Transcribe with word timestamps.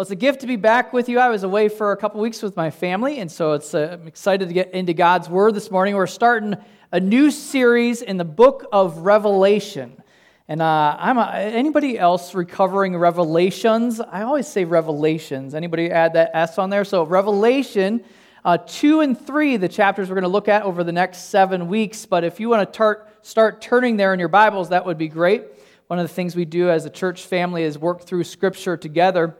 Well, 0.00 0.04
it's 0.04 0.12
a 0.12 0.16
gift 0.16 0.40
to 0.40 0.46
be 0.46 0.56
back 0.56 0.94
with 0.94 1.10
you. 1.10 1.18
I 1.18 1.28
was 1.28 1.42
away 1.42 1.68
for 1.68 1.92
a 1.92 1.96
couple 1.98 2.22
weeks 2.22 2.40
with 2.40 2.56
my 2.56 2.70
family, 2.70 3.18
and 3.18 3.30
so 3.30 3.52
it's, 3.52 3.74
uh, 3.74 3.98
I'm 4.00 4.08
excited 4.08 4.48
to 4.48 4.54
get 4.54 4.72
into 4.72 4.94
God's 4.94 5.28
Word 5.28 5.54
this 5.54 5.70
morning. 5.70 5.94
We're 5.94 6.06
starting 6.06 6.56
a 6.90 6.98
new 6.98 7.30
series 7.30 8.00
in 8.00 8.16
the 8.16 8.24
book 8.24 8.66
of 8.72 8.96
Revelation. 9.00 10.02
And 10.48 10.62
uh, 10.62 10.96
I'm 10.98 11.18
a, 11.18 11.32
anybody 11.32 11.98
else 11.98 12.34
recovering 12.34 12.96
revelations? 12.96 14.00
I 14.00 14.22
always 14.22 14.48
say 14.48 14.64
revelations. 14.64 15.54
Anybody 15.54 15.90
add 15.90 16.14
that 16.14 16.30
S 16.32 16.56
on 16.56 16.70
there? 16.70 16.86
So 16.86 17.02
Revelation 17.02 18.02
uh, 18.42 18.56
two 18.56 19.00
and 19.00 19.20
three, 19.20 19.58
the 19.58 19.68
chapters 19.68 20.08
we're 20.08 20.14
going 20.14 20.22
to 20.22 20.28
look 20.28 20.48
at 20.48 20.62
over 20.62 20.82
the 20.82 20.92
next 20.92 21.28
seven 21.28 21.68
weeks. 21.68 22.06
But 22.06 22.24
if 22.24 22.40
you 22.40 22.48
want 22.48 22.66
to 22.66 22.74
tar- 22.74 23.06
start 23.20 23.60
turning 23.60 23.98
there 23.98 24.14
in 24.14 24.18
your 24.18 24.30
Bibles, 24.30 24.70
that 24.70 24.86
would 24.86 24.96
be 24.96 25.08
great. 25.08 25.44
One 25.88 25.98
of 25.98 26.08
the 26.08 26.14
things 26.14 26.34
we 26.34 26.46
do 26.46 26.70
as 26.70 26.86
a 26.86 26.90
church 26.90 27.24
family 27.24 27.64
is 27.64 27.76
work 27.76 28.00
through 28.00 28.24
Scripture 28.24 28.78
together. 28.78 29.36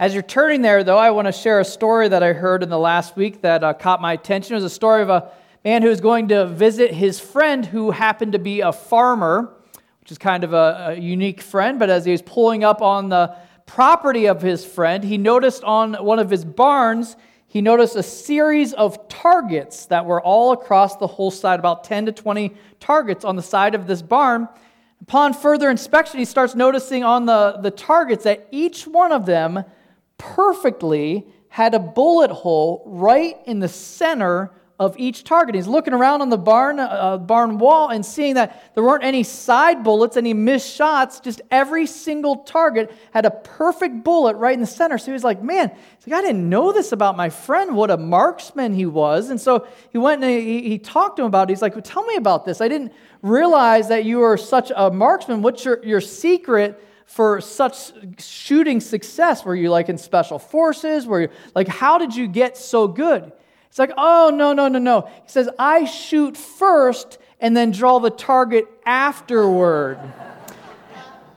As 0.00 0.14
you're 0.14 0.22
turning 0.22 0.62
there, 0.62 0.82
though, 0.82 0.96
I 0.96 1.10
want 1.10 1.26
to 1.26 1.32
share 1.32 1.60
a 1.60 1.64
story 1.64 2.08
that 2.08 2.22
I 2.22 2.32
heard 2.32 2.62
in 2.62 2.70
the 2.70 2.78
last 2.78 3.16
week 3.16 3.42
that 3.42 3.62
uh, 3.62 3.74
caught 3.74 4.00
my 4.00 4.14
attention. 4.14 4.54
It 4.54 4.56
was 4.56 4.64
a 4.64 4.70
story 4.70 5.02
of 5.02 5.10
a 5.10 5.30
man 5.62 5.82
who 5.82 5.90
was 5.90 6.00
going 6.00 6.28
to 6.28 6.46
visit 6.46 6.90
his 6.90 7.20
friend 7.20 7.66
who 7.66 7.90
happened 7.90 8.32
to 8.32 8.38
be 8.38 8.62
a 8.62 8.72
farmer, 8.72 9.52
which 10.00 10.10
is 10.10 10.16
kind 10.16 10.42
of 10.42 10.54
a, 10.54 10.92
a 10.92 10.94
unique 10.94 11.42
friend. 11.42 11.78
But 11.78 11.90
as 11.90 12.06
he 12.06 12.12
was 12.12 12.22
pulling 12.22 12.64
up 12.64 12.80
on 12.80 13.10
the 13.10 13.36
property 13.66 14.24
of 14.24 14.40
his 14.40 14.64
friend, 14.64 15.04
he 15.04 15.18
noticed 15.18 15.62
on 15.64 15.92
one 15.92 16.18
of 16.18 16.30
his 16.30 16.46
barns, 16.46 17.16
he 17.46 17.60
noticed 17.60 17.94
a 17.94 18.02
series 18.02 18.72
of 18.72 19.06
targets 19.08 19.84
that 19.84 20.06
were 20.06 20.22
all 20.22 20.52
across 20.52 20.96
the 20.96 21.08
whole 21.08 21.30
side, 21.30 21.58
about 21.58 21.84
10 21.84 22.06
to 22.06 22.12
20 22.12 22.54
targets 22.80 23.22
on 23.22 23.36
the 23.36 23.42
side 23.42 23.74
of 23.74 23.86
this 23.86 24.00
barn. 24.00 24.48
Upon 25.02 25.34
further 25.34 25.68
inspection, 25.68 26.18
he 26.18 26.24
starts 26.24 26.54
noticing 26.54 27.04
on 27.04 27.26
the, 27.26 27.58
the 27.60 27.70
targets 27.70 28.24
that 28.24 28.48
each 28.50 28.86
one 28.86 29.12
of 29.12 29.26
them 29.26 29.62
perfectly 30.20 31.26
had 31.48 31.74
a 31.74 31.78
bullet 31.78 32.30
hole 32.30 32.82
right 32.86 33.36
in 33.46 33.58
the 33.58 33.68
center 33.68 34.52
of 34.78 34.98
each 34.98 35.24
target. 35.24 35.54
He's 35.54 35.66
looking 35.66 35.92
around 35.92 36.22
on 36.22 36.30
the 36.30 36.38
barn, 36.38 36.78
uh, 36.80 37.18
barn 37.18 37.58
wall 37.58 37.88
and 37.88 38.04
seeing 38.04 38.36
that 38.36 38.74
there 38.74 38.82
weren't 38.82 39.04
any 39.04 39.22
side 39.22 39.84
bullets, 39.84 40.16
any 40.16 40.32
missed 40.32 40.74
shots. 40.74 41.20
Just 41.20 41.42
every 41.50 41.86
single 41.86 42.36
target 42.36 42.90
had 43.12 43.26
a 43.26 43.30
perfect 43.30 44.04
bullet 44.04 44.36
right 44.36 44.54
in 44.54 44.60
the 44.60 44.66
center. 44.66 44.96
So 44.96 45.06
he 45.06 45.12
was 45.12 45.24
like, 45.24 45.42
man, 45.42 45.70
like, 46.06 46.14
I 46.14 46.22
didn't 46.22 46.48
know 46.48 46.72
this 46.72 46.92
about 46.92 47.14
my 47.14 47.28
friend, 47.28 47.76
what 47.76 47.90
a 47.90 47.98
marksman 47.98 48.72
he 48.72 48.86
was. 48.86 49.28
And 49.28 49.38
so 49.38 49.66
he 49.92 49.98
went 49.98 50.24
and 50.24 50.30
he, 50.30 50.62
he 50.62 50.78
talked 50.78 51.16
to 51.16 51.22
him 51.22 51.26
about 51.26 51.50
it. 51.50 51.52
He's 51.52 51.62
like, 51.62 51.74
well, 51.74 51.82
tell 51.82 52.04
me 52.04 52.16
about 52.16 52.46
this. 52.46 52.62
I 52.62 52.68
didn't 52.68 52.92
realize 53.20 53.88
that 53.88 54.06
you 54.06 54.18
were 54.20 54.38
such 54.38 54.72
a 54.74 54.90
marksman. 54.90 55.42
What's 55.42 55.62
your, 55.62 55.84
your 55.84 56.00
secret? 56.00 56.82
For 57.10 57.40
such 57.40 57.92
shooting 58.20 58.78
success? 58.78 59.44
Were 59.44 59.56
you 59.56 59.68
like 59.68 59.88
in 59.88 59.98
special 59.98 60.38
forces? 60.38 61.08
Were 61.08 61.22
you 61.22 61.28
like, 61.56 61.66
how 61.66 61.98
did 61.98 62.14
you 62.14 62.28
get 62.28 62.56
so 62.56 62.86
good? 62.86 63.32
It's 63.68 63.80
like, 63.80 63.90
oh, 63.96 64.30
no, 64.32 64.52
no, 64.52 64.68
no, 64.68 64.78
no. 64.78 65.00
He 65.02 65.28
says, 65.28 65.48
I 65.58 65.86
shoot 65.86 66.36
first 66.36 67.18
and 67.40 67.56
then 67.56 67.72
draw 67.72 67.98
the 67.98 68.10
target 68.10 68.66
afterward. 68.86 69.98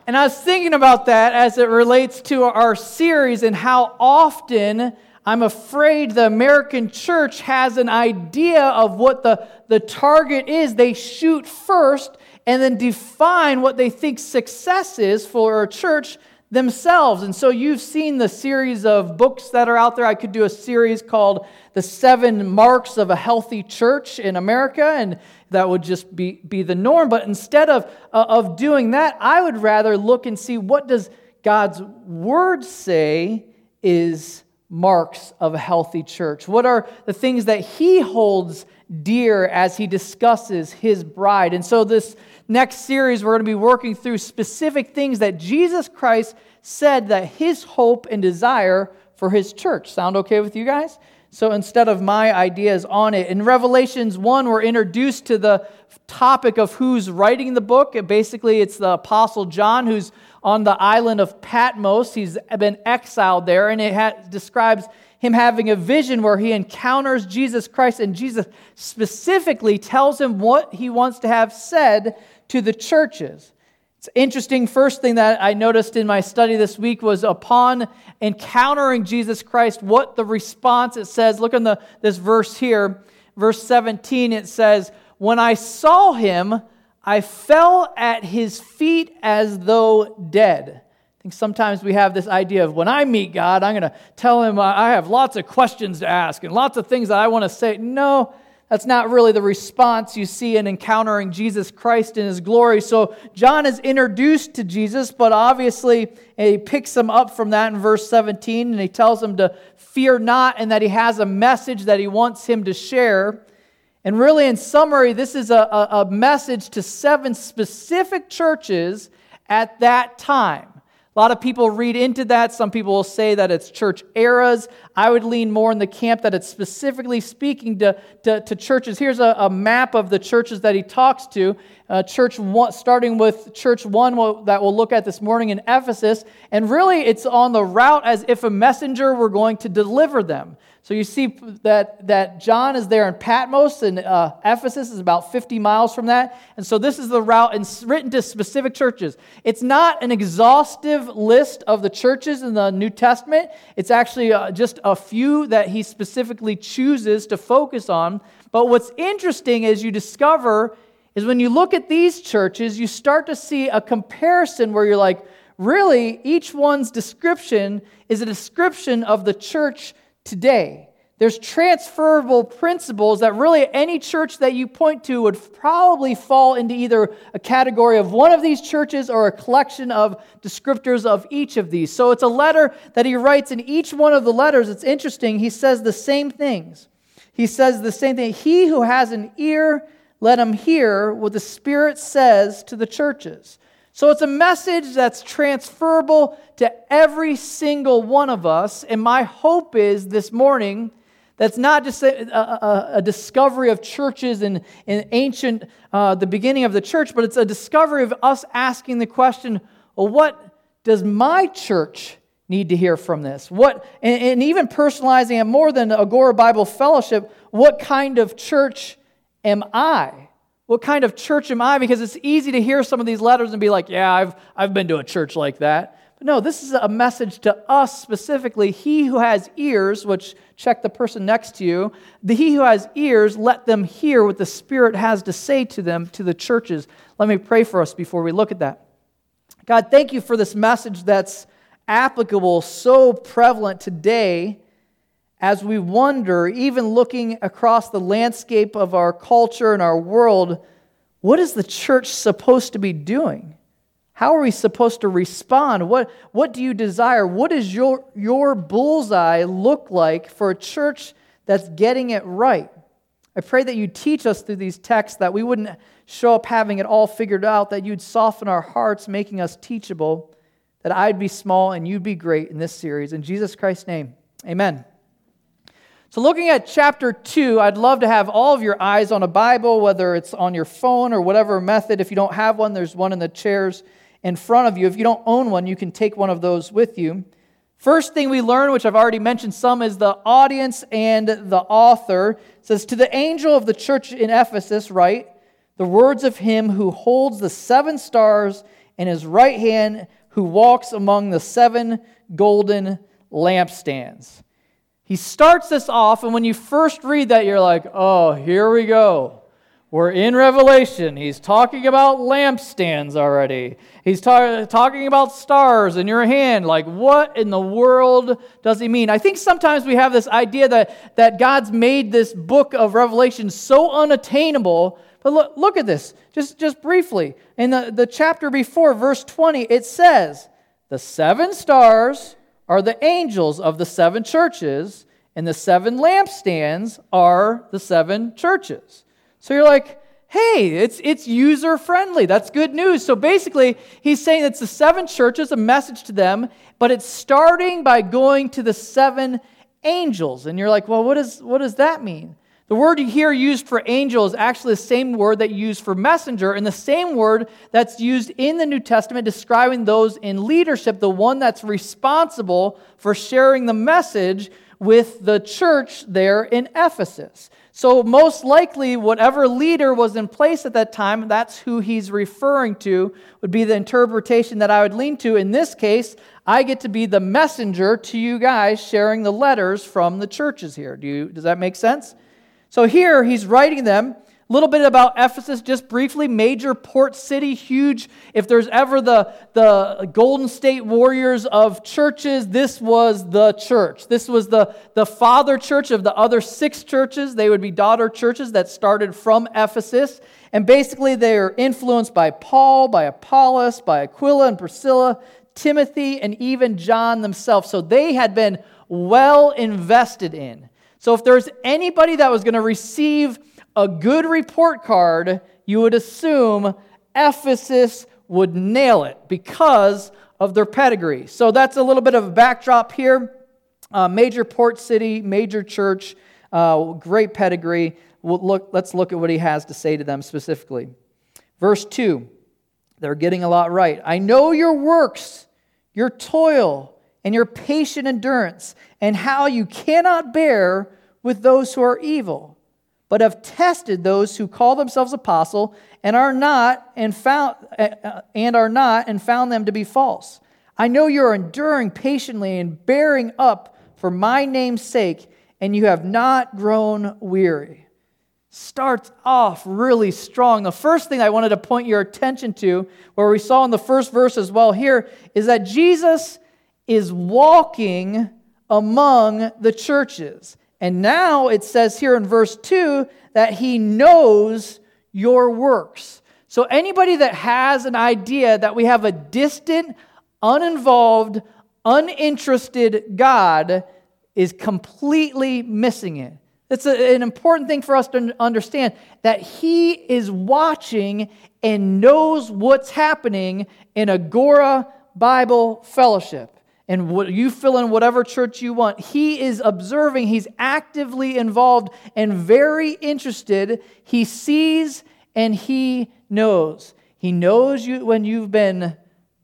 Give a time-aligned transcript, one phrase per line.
[0.06, 4.94] and I was thinking about that as it relates to our series and how often
[5.26, 10.76] I'm afraid the American church has an idea of what the, the target is.
[10.76, 12.16] They shoot first
[12.46, 16.18] and then define what they think success is for a church
[16.52, 17.24] themselves.
[17.24, 20.06] And so you've seen the series of books that are out there.
[20.06, 24.86] I could do a series called The Seven Marks of a Healthy Church in America,
[24.86, 27.10] and that would just be, be the norm.
[27.10, 31.10] But instead of, uh, of doing that, I would rather look and see what does
[31.44, 33.48] God's word say
[33.82, 36.48] is marks of a healthy church?
[36.48, 38.66] What are the things that he holds
[39.02, 41.54] dear as he discusses his bride?
[41.54, 42.16] And so this
[42.48, 47.26] next series, we're going to be working through specific things that Jesus Christ said that
[47.26, 49.92] his hope and desire for his church.
[49.92, 51.00] Sound okay with you guys?
[51.34, 55.68] So instead of my ideas on it, in Revelations 1, we're introduced to the
[56.06, 57.96] topic of who's writing the book.
[58.06, 60.12] Basically, it's the Apostle John who's
[60.44, 62.14] on the island of Patmos.
[62.14, 64.86] He's been exiled there, and it ha- describes
[65.18, 70.74] him having a vision where he encounters Jesus Christ, and Jesus specifically tells him what
[70.74, 72.16] he wants to have said
[72.54, 73.52] to the churches.
[73.98, 74.68] It's interesting.
[74.68, 77.88] First thing that I noticed in my study this week was upon
[78.22, 81.40] encountering Jesus Christ, what the response it says.
[81.40, 83.04] Look in the, this verse here,
[83.36, 84.34] verse 17.
[84.34, 86.62] It says, When I saw him,
[87.04, 90.84] I fell at his feet as though dead.
[90.84, 93.98] I think sometimes we have this idea of when I meet God, I'm going to
[94.16, 97.30] tell him I have lots of questions to ask and lots of things that I
[97.30, 97.78] want to say.
[97.78, 98.36] No,
[98.74, 102.82] that's not really the response you see in encountering Jesus Christ in his glory.
[102.82, 107.78] So John is introduced to Jesus, but obviously he picks him up from that in
[107.78, 111.84] verse 17 and he tells him to fear not and that he has a message
[111.84, 113.46] that he wants him to share.
[114.04, 119.12] And really, in summary, this is a, a, a message to seven specific churches
[119.50, 120.73] at that time.
[121.16, 122.54] A lot of people read into that.
[122.54, 124.68] Some people will say that it's church eras.
[124.96, 128.98] I would lean more in the camp that it's specifically speaking to, to, to churches.
[128.98, 131.56] Here's a, a, map of the churches that he talks to.
[131.88, 134.16] Uh, church one, starting with church one
[134.46, 136.26] that we'll look at this morning in Ephesus.
[136.52, 140.58] And really, it's on the route as if a messenger were going to deliver them.
[140.84, 141.28] So you see
[141.62, 146.08] that, that John is there in Patmos, and uh, Ephesus is about 50 miles from
[146.08, 146.38] that.
[146.58, 149.16] And so this is the route and written to specific churches.
[149.46, 154.52] It's not an exhaustive list of the churches in the New Testament, it's actually uh,
[154.52, 158.20] just a few that he specifically chooses to focus on.
[158.52, 160.76] But what's interesting is you discover
[161.16, 164.98] is when you look at these churches, you start to see a comparison where you're
[164.98, 165.26] like,
[165.58, 169.94] really, each one's description is a description of the church
[170.24, 170.90] today.
[171.20, 176.74] There's transferable principles that really any church that you point to would probably fall into
[176.74, 181.56] either a category of one of these churches or a collection of descriptors of each
[181.56, 181.94] of these.
[181.94, 184.70] So it's a letter that he writes in each one of the letters.
[184.70, 185.40] It's interesting.
[185.40, 186.90] He says the same things.
[187.34, 188.34] He says the same thing.
[188.34, 189.88] He who has an ear,
[190.20, 193.60] let him hear what the Spirit says to the churches.
[193.96, 198.84] So it's a message that's transferable to every single one of us.
[198.84, 200.90] And my hope is this morning
[201.38, 206.64] that's not just a, a, a discovery of churches in, in ancient, uh, the beginning
[206.64, 209.62] of the church, but it's a discovery of us asking the question
[209.96, 212.18] well, what does my church
[212.50, 213.52] need to hear from this?
[213.52, 218.98] What, and, and even personalizing it more than Agora Bible Fellowship, what kind of church
[219.44, 220.30] am I?
[220.66, 221.78] What kind of church am I?
[221.78, 224.74] Because it's easy to hear some of these letters and be like, yeah, I've, I've
[224.74, 226.00] been to a church like that.
[226.18, 228.72] But no, this is a message to us specifically.
[228.72, 232.88] He who has ears, which check the person next to you, the he who has
[232.96, 236.88] ears, let them hear what the Spirit has to say to them, to the churches.
[237.20, 238.86] Let me pray for us before we look at that.
[239.66, 241.46] God, thank you for this message that's
[241.90, 244.63] applicable, so prevalent today
[245.44, 250.66] as we wonder, even looking across the landscape of our culture and our world,
[251.20, 253.58] what is the church supposed to be doing?
[254.14, 255.90] How are we supposed to respond?
[255.90, 257.28] What, what do you desire?
[257.28, 261.14] What does your, your bullseye look like for a church
[261.46, 262.72] that's getting it right?
[263.36, 266.80] I pray that you teach us through these texts that we wouldn't show up having
[266.80, 270.34] it all figured out, that you'd soften our hearts, making us teachable,
[270.84, 273.12] that I'd be small and you'd be great in this series.
[273.12, 274.14] In Jesus Christ's name,
[274.48, 274.86] amen.
[276.14, 279.28] So, looking at chapter 2, I'd love to have all of your eyes on a
[279.28, 282.00] Bible, whether it's on your phone or whatever method.
[282.00, 283.82] If you don't have one, there's one in the chairs
[284.22, 284.86] in front of you.
[284.86, 287.26] If you don't own one, you can take one of those with you.
[287.78, 292.38] First thing we learn, which I've already mentioned some, is the audience and the author.
[292.60, 295.30] It says, To the angel of the church in Ephesus, write
[295.78, 298.64] the words of him who holds the seven stars
[299.00, 302.02] in his right hand, who walks among the seven
[302.36, 303.00] golden
[303.32, 304.43] lampstands.
[305.14, 308.88] He starts this off, and when you first read that, you're like, oh, here we
[308.88, 309.44] go.
[309.92, 311.18] We're in Revelation.
[311.18, 313.76] He's talking about lampstands already.
[314.04, 316.66] He's ta- talking about stars in your hand.
[316.66, 319.12] Like, what in the world does he mean?
[319.12, 323.52] I think sometimes we have this idea that, that God's made this book of Revelation
[323.52, 324.98] so unattainable.
[325.22, 327.36] But look, look at this, just, just briefly.
[327.56, 330.50] In the, the chapter before, verse 20, it says,
[330.90, 332.36] The seven stars
[332.68, 335.06] are the angels of the seven churches,
[335.36, 339.04] and the seven lampstands are the seven churches.
[339.40, 342.26] So you're like, hey, it's, it's user friendly.
[342.26, 343.06] That's good news.
[343.06, 346.50] So basically, he's saying it's the seven churches, a message to them,
[346.80, 349.40] but it's starting by going to the seven
[349.84, 350.46] angels.
[350.46, 352.36] And you're like, well, what, is, what does that mean?
[352.70, 355.80] The word you hear used for angel is actually the same word that you use
[355.80, 360.46] for messenger, and the same word that's used in the New Testament describing those in
[360.46, 364.50] leadership, the one that's responsible for sharing the message
[364.80, 367.50] with the church there in Ephesus.
[367.74, 372.76] So, most likely, whatever leader was in place at that time, that's who he's referring
[372.76, 375.36] to, would be the interpretation that I would lean to.
[375.36, 379.84] In this case, I get to be the messenger to you guys sharing the letters
[379.84, 380.96] from the churches here.
[380.96, 382.16] Do you, does that make sense?
[382.74, 384.16] So, here he's writing them
[384.50, 386.28] a little bit about Ephesus, just briefly.
[386.28, 388.10] Major port city, huge.
[388.34, 394.08] If there's ever the, the Golden State Warriors of churches, this was the church.
[394.08, 397.36] This was the, the father church of the other six churches.
[397.36, 400.20] They would be daughter churches that started from Ephesus.
[400.52, 405.22] And basically, they are influenced by Paul, by Apollos, by Aquila and Priscilla,
[405.54, 407.70] Timothy, and even John themselves.
[407.70, 410.70] So they had been well invested in.
[411.04, 413.38] So if there's anybody that was going to receive
[413.76, 416.74] a good report card, you would assume
[417.14, 421.28] Ephesus would nail it because of their pedigree.
[421.28, 423.36] So that's a little bit of a backdrop here.
[423.92, 426.16] Uh, major port city, major church,
[426.54, 427.98] uh, great pedigree.
[428.22, 430.88] We'll look, let's look at what he has to say to them specifically.
[431.60, 432.30] Verse 2,
[433.02, 434.02] they're getting a lot right.
[434.06, 435.48] I know your works,
[435.94, 436.93] your toil,
[437.24, 440.90] and your patient endurance, and how you cannot bear
[441.22, 442.58] with those who are evil
[443.14, 448.56] but have tested those who call themselves apostle and are not and found uh, and
[448.56, 450.42] are not and found them to be false.
[450.80, 455.30] I know you are enduring patiently and bearing up for my name's sake,
[455.62, 457.86] and you have not grown weary.
[458.50, 460.64] Starts off really strong.
[460.64, 463.78] The first thing I wanted to point your attention to, where we saw in the
[463.78, 466.40] first verse as well here, is that Jesus
[466.96, 468.30] is walking
[468.70, 470.58] among the churches.
[470.82, 474.80] And now it says here in verse 2 that he knows
[475.12, 476.22] your works.
[476.48, 479.96] So anybody that has an idea that we have a distant,
[480.42, 481.42] uninvolved,
[481.86, 483.84] uninterested God
[484.36, 486.34] is completely missing it.
[486.70, 491.30] It's a, an important thing for us to understand that He is watching
[491.62, 496.53] and knows what's happening in Agora Bible Fellowship.
[496.88, 499.00] And what, you fill in whatever church you want.
[499.00, 503.82] He is observing, he's actively involved and very interested.
[504.04, 505.04] He sees
[505.36, 506.94] and he knows.
[507.18, 508.98] He knows you when you've been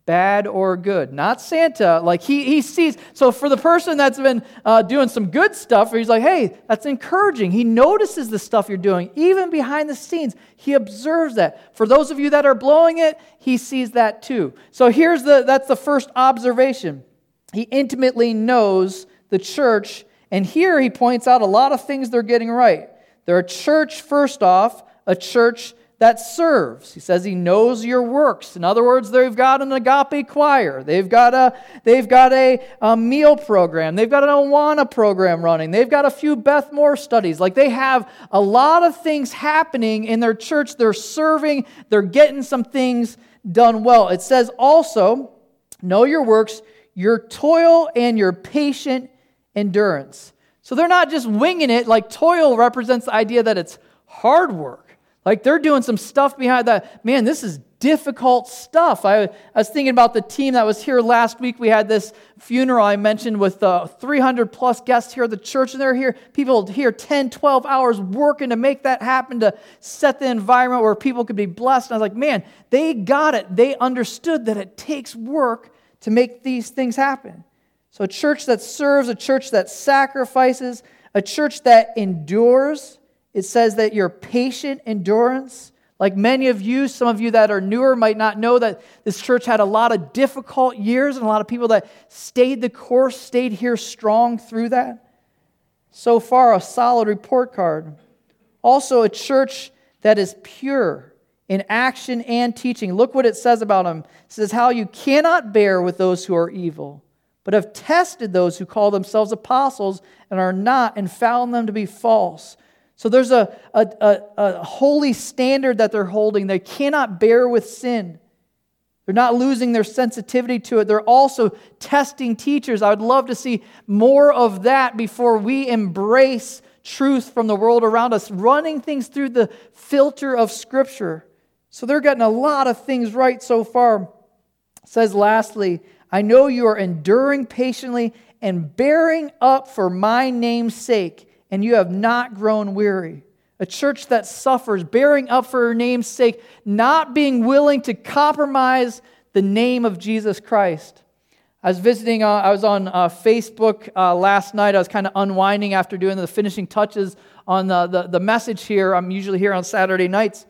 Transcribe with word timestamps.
bad 0.09 0.47
or 0.47 0.75
good. 0.75 1.13
Not 1.13 1.39
Santa. 1.39 1.99
Like 1.99 2.23
he, 2.23 2.43
he 2.43 2.63
sees. 2.63 2.97
So 3.13 3.31
for 3.31 3.47
the 3.47 3.57
person 3.57 3.95
that's 3.95 4.19
been 4.19 4.43
uh, 4.65 4.81
doing 4.81 5.07
some 5.07 5.27
good 5.27 5.55
stuff, 5.55 5.93
he's 5.93 6.09
like, 6.09 6.23
hey, 6.23 6.57
that's 6.67 6.87
encouraging. 6.87 7.51
He 7.51 7.63
notices 7.63 8.27
the 8.29 8.39
stuff 8.39 8.69
you're 8.69 8.79
doing, 8.79 9.11
even 9.15 9.51
behind 9.51 9.87
the 9.87 9.95
scenes. 9.95 10.35
He 10.55 10.73
observes 10.73 11.35
that. 11.35 11.75
For 11.77 11.85
those 11.85 12.09
of 12.09 12.19
you 12.19 12.31
that 12.31 12.45
are 12.47 12.55
blowing 12.55 12.97
it, 12.97 13.19
he 13.37 13.57
sees 13.57 13.91
that 13.91 14.23
too. 14.23 14.53
So 14.71 14.89
here's 14.89 15.21
the 15.21 15.43
that's 15.45 15.67
the 15.67 15.75
first 15.75 16.09
observation. 16.15 17.03
He 17.53 17.63
intimately 17.63 18.33
knows 18.33 19.07
the 19.29 19.39
church, 19.39 20.05
and 20.31 20.45
here 20.45 20.79
he 20.79 20.89
points 20.89 21.27
out 21.27 21.41
a 21.41 21.45
lot 21.45 21.71
of 21.71 21.85
things 21.85 22.09
they're 22.09 22.23
getting 22.23 22.49
right. 22.49 22.89
They're 23.25 23.39
a 23.39 23.47
church, 23.47 24.01
first 24.01 24.43
off, 24.43 24.83
a 25.05 25.15
church 25.15 25.73
that 25.99 26.17
serves. 26.17 26.93
He 26.93 27.01
says 27.01 27.25
he 27.25 27.35
knows 27.35 27.83
your 27.83 28.01
works. 28.01 28.55
In 28.55 28.63
other 28.63 28.83
words, 28.83 29.11
they've 29.11 29.35
got 29.35 29.61
an 29.61 29.73
agape 29.73 30.29
choir. 30.29 30.81
They've 30.81 31.07
got 31.07 31.33
a, 31.33 31.53
they've 31.83 32.07
got 32.07 32.31
a, 32.31 32.65
a 32.81 32.95
meal 32.95 33.35
program. 33.35 33.97
They've 33.97 34.09
got 34.09 34.23
an 34.23 34.29
Awana 34.29 34.89
program 34.89 35.43
running. 35.43 35.71
They've 35.71 35.89
got 35.89 36.05
a 36.05 36.09
few 36.09 36.37
Beth 36.37 36.71
Moore 36.71 36.95
studies. 36.95 37.41
Like 37.41 37.53
they 37.53 37.69
have 37.69 38.09
a 38.31 38.39
lot 38.39 38.83
of 38.83 39.01
things 39.03 39.33
happening 39.33 40.05
in 40.05 40.21
their 40.21 40.33
church. 40.33 40.77
They're 40.77 40.93
serving, 40.93 41.65
they're 41.89 42.01
getting 42.01 42.43
some 42.43 42.63
things 42.63 43.17
done 43.49 43.83
well. 43.83 44.07
It 44.07 44.21
says 44.21 44.49
also, 44.57 45.31
know 45.81 46.05
your 46.05 46.23
works, 46.23 46.61
your 46.99 47.17
toil 47.17 47.89
and 47.95 48.19
your 48.19 48.33
patient 48.33 49.09
endurance. 49.55 50.33
So 50.61 50.75
they're 50.75 50.89
not 50.89 51.09
just 51.09 51.29
winging 51.29 51.69
it, 51.69 51.87
like 51.87 52.09
toil 52.09 52.57
represents 52.57 53.05
the 53.05 53.13
idea 53.13 53.41
that 53.41 53.57
it's 53.57 53.79
hard 54.05 54.51
work. 54.51 54.97
Like 55.23 55.41
they're 55.41 55.59
doing 55.59 55.81
some 55.81 55.95
stuff 55.95 56.37
behind 56.37 56.67
that. 56.67 57.05
Man, 57.05 57.23
this 57.23 57.41
is 57.41 57.59
difficult 57.79 58.49
stuff. 58.49 59.05
I, 59.05 59.23
I, 59.23 59.29
was 59.55 59.69
thinking 59.69 59.91
about 59.91 60.13
the 60.13 60.21
team 60.21 60.55
that 60.55 60.65
was 60.65 60.83
here 60.83 60.99
last 60.99 61.39
week. 61.39 61.57
We 61.57 61.69
had 61.69 61.87
this 61.87 62.11
funeral 62.37 62.85
I 62.85 62.97
mentioned 62.97 63.39
with 63.39 63.63
uh, 63.63 63.87
300 63.87 64.51
plus 64.51 64.81
guests 64.81 65.13
here 65.13 65.23
at 65.23 65.29
the 65.29 65.37
church, 65.37 65.71
and 65.71 65.79
they're 65.79 65.95
here, 65.95 66.17
people 66.33 66.67
here 66.67 66.91
10, 66.91 67.29
12 67.29 67.65
hours 67.65 68.01
working 68.01 68.49
to 68.49 68.57
make 68.57 68.83
that 68.83 69.01
happen, 69.01 69.39
to 69.39 69.57
set 69.79 70.19
the 70.19 70.29
environment 70.29 70.83
where 70.83 70.95
people 70.95 71.23
could 71.23 71.37
be 71.37 71.45
blessed. 71.45 71.91
And 71.91 71.95
I 71.95 71.97
was 71.99 72.09
like, 72.09 72.17
man, 72.17 72.43
they 72.71 72.93
got 72.93 73.35
it. 73.35 73.55
They 73.55 73.77
understood 73.77 74.47
that 74.47 74.57
it 74.57 74.75
takes 74.75 75.15
work 75.15 75.71
to 76.01 76.11
make 76.11 76.43
these 76.43 76.69
things 76.69 76.95
happen. 76.95 77.43
So, 77.91 78.03
a 78.03 78.07
church 78.07 78.45
that 78.45 78.61
serves, 78.61 79.09
a 79.09 79.15
church 79.15 79.51
that 79.51 79.69
sacrifices, 79.69 80.83
a 81.13 81.21
church 81.21 81.63
that 81.63 81.93
endures 81.97 82.99
it 83.33 83.43
says 83.43 83.75
that 83.75 83.93
your 83.93 84.09
patient 84.09 84.81
endurance, 84.85 85.71
like 85.99 86.15
many 86.15 86.47
of 86.47 86.61
you, 86.61 86.87
some 86.87 87.07
of 87.07 87.21
you 87.21 87.31
that 87.31 87.51
are 87.51 87.61
newer 87.61 87.95
might 87.95 88.17
not 88.17 88.39
know 88.39 88.57
that 88.57 88.81
this 89.03 89.21
church 89.21 89.45
had 89.45 89.59
a 89.59 89.65
lot 89.65 89.91
of 89.91 90.13
difficult 90.13 90.77
years 90.77 91.15
and 91.15 91.25
a 91.25 91.27
lot 91.27 91.41
of 91.41 91.47
people 91.47 91.67
that 91.69 91.89
stayed 92.07 92.61
the 92.61 92.69
course, 92.69 93.19
stayed 93.19 93.53
here 93.53 93.77
strong 93.77 94.37
through 94.37 94.69
that. 94.69 95.05
So 95.91 96.19
far, 96.19 96.55
a 96.55 96.61
solid 96.61 97.07
report 97.07 97.53
card. 97.53 97.95
Also, 98.61 99.03
a 99.03 99.09
church 99.09 99.71
that 100.01 100.17
is 100.17 100.35
pure 100.43 101.08
in 101.49 101.63
action 101.67 102.21
and 102.21 102.55
teaching. 102.55 102.93
Look 102.93 103.13
what 103.13 103.25
it 103.25 103.35
says 103.35 103.61
about 103.61 103.83
them. 103.83 104.05
It 104.25 104.31
says, 104.31 104.51
How 104.51 104.69
you 104.69 104.85
cannot 104.85 105.51
bear 105.51 105.81
with 105.81 105.97
those 105.97 106.25
who 106.25 106.35
are 106.35 106.49
evil, 106.49 107.03
but 107.43 107.55
have 107.55 107.73
tested 107.73 108.31
those 108.31 108.57
who 108.57 108.65
call 108.65 108.91
themselves 108.91 109.31
apostles 109.31 110.01
and 110.29 110.39
are 110.39 110.53
not, 110.53 110.95
and 110.95 111.11
found 111.11 111.53
them 111.53 111.65
to 111.65 111.73
be 111.73 111.87
false. 111.87 112.55
So 112.95 113.09
there's 113.09 113.31
a, 113.31 113.57
a, 113.73 113.87
a, 113.99 114.21
a, 114.37 114.63
holy 114.63 115.13
standard 115.13 115.77
that 115.77 115.91
they're 115.91 116.03
holding. 116.03 116.47
They 116.47 116.59
cannot 116.59 117.19
bear 117.19 117.47
with 117.47 117.65
sin. 117.67 118.19
They're 119.05 119.13
not 119.13 119.35
losing 119.35 119.71
their 119.71 119.85
sensitivity 119.85 120.59
to 120.59 120.79
it. 120.79 120.87
They're 120.87 121.01
also 121.01 121.49
testing 121.79 122.35
teachers. 122.35 122.81
I 122.81 122.89
would 122.89 123.01
love 123.01 123.27
to 123.27 123.35
see 123.35 123.63
more 123.87 124.31
of 124.31 124.63
that 124.63 124.97
before 124.97 125.37
we 125.37 125.67
embrace 125.67 126.61
truth 126.83 127.33
from 127.33 127.47
the 127.47 127.55
world 127.55 127.83
around 127.83 128.13
us, 128.13 128.29
running 128.29 128.81
things 128.81 129.07
through 129.07 129.29
the 129.29 129.47
filter 129.71 130.35
of 130.35 130.51
Scripture. 130.51 131.25
So 131.69 131.85
they're 131.85 132.01
getting 132.01 132.21
a 132.21 132.29
lot 132.29 132.67
of 132.67 132.83
things 132.85 133.13
right 133.13 133.41
so 133.41 133.63
far. 133.63 134.03
It 134.83 134.89
says 134.89 135.13
lastly, 135.13 135.81
I 136.11 136.21
know 136.21 136.47
you 136.47 136.65
are 136.67 136.77
enduring 136.77 137.45
patiently 137.45 138.13
and 138.41 138.75
bearing 138.75 139.31
up 139.39 139.67
for 139.67 139.89
my 139.89 140.29
name's 140.29 140.75
sake 140.75 141.29
and 141.51 141.63
you 141.63 141.75
have 141.75 141.91
not 141.91 142.35
grown 142.35 142.73
weary. 142.73 143.23
A 143.59 143.65
church 143.65 144.07
that 144.07 144.25
suffers, 144.25 144.83
bearing 144.83 145.29
up 145.29 145.45
for 145.45 145.67
her 145.67 145.75
name's 145.75 146.07
sake, 146.07 146.41
not 146.63 147.13
being 147.13 147.45
willing 147.45 147.81
to 147.83 147.93
compromise 147.93 149.01
the 149.33 149.41
name 149.41 149.83
of 149.83 149.99
Jesus 149.99 150.39
Christ. 150.39 151.03
I 151.61 151.67
was 151.67 151.79
visiting, 151.79 152.23
uh, 152.23 152.29
I 152.29 152.51
was 152.51 152.63
on 152.63 152.87
uh, 152.87 153.09
Facebook 153.09 153.89
uh, 153.93 154.15
last 154.15 154.53
night. 154.53 154.75
I 154.75 154.77
was 154.77 154.87
kind 154.87 155.05
of 155.05 155.11
unwinding 155.13 155.73
after 155.73 155.97
doing 155.97 156.15
the 156.15 156.25
finishing 156.25 156.67
touches 156.67 157.17
on 157.45 157.67
the, 157.67 157.87
the, 157.87 158.03
the, 158.03 158.19
message 158.21 158.63
here. 158.63 158.95
I'm 158.95 159.11
usually 159.11 159.39
here 159.39 159.51
on 159.51 159.65
Saturday 159.65 160.07
nights. 160.07 160.45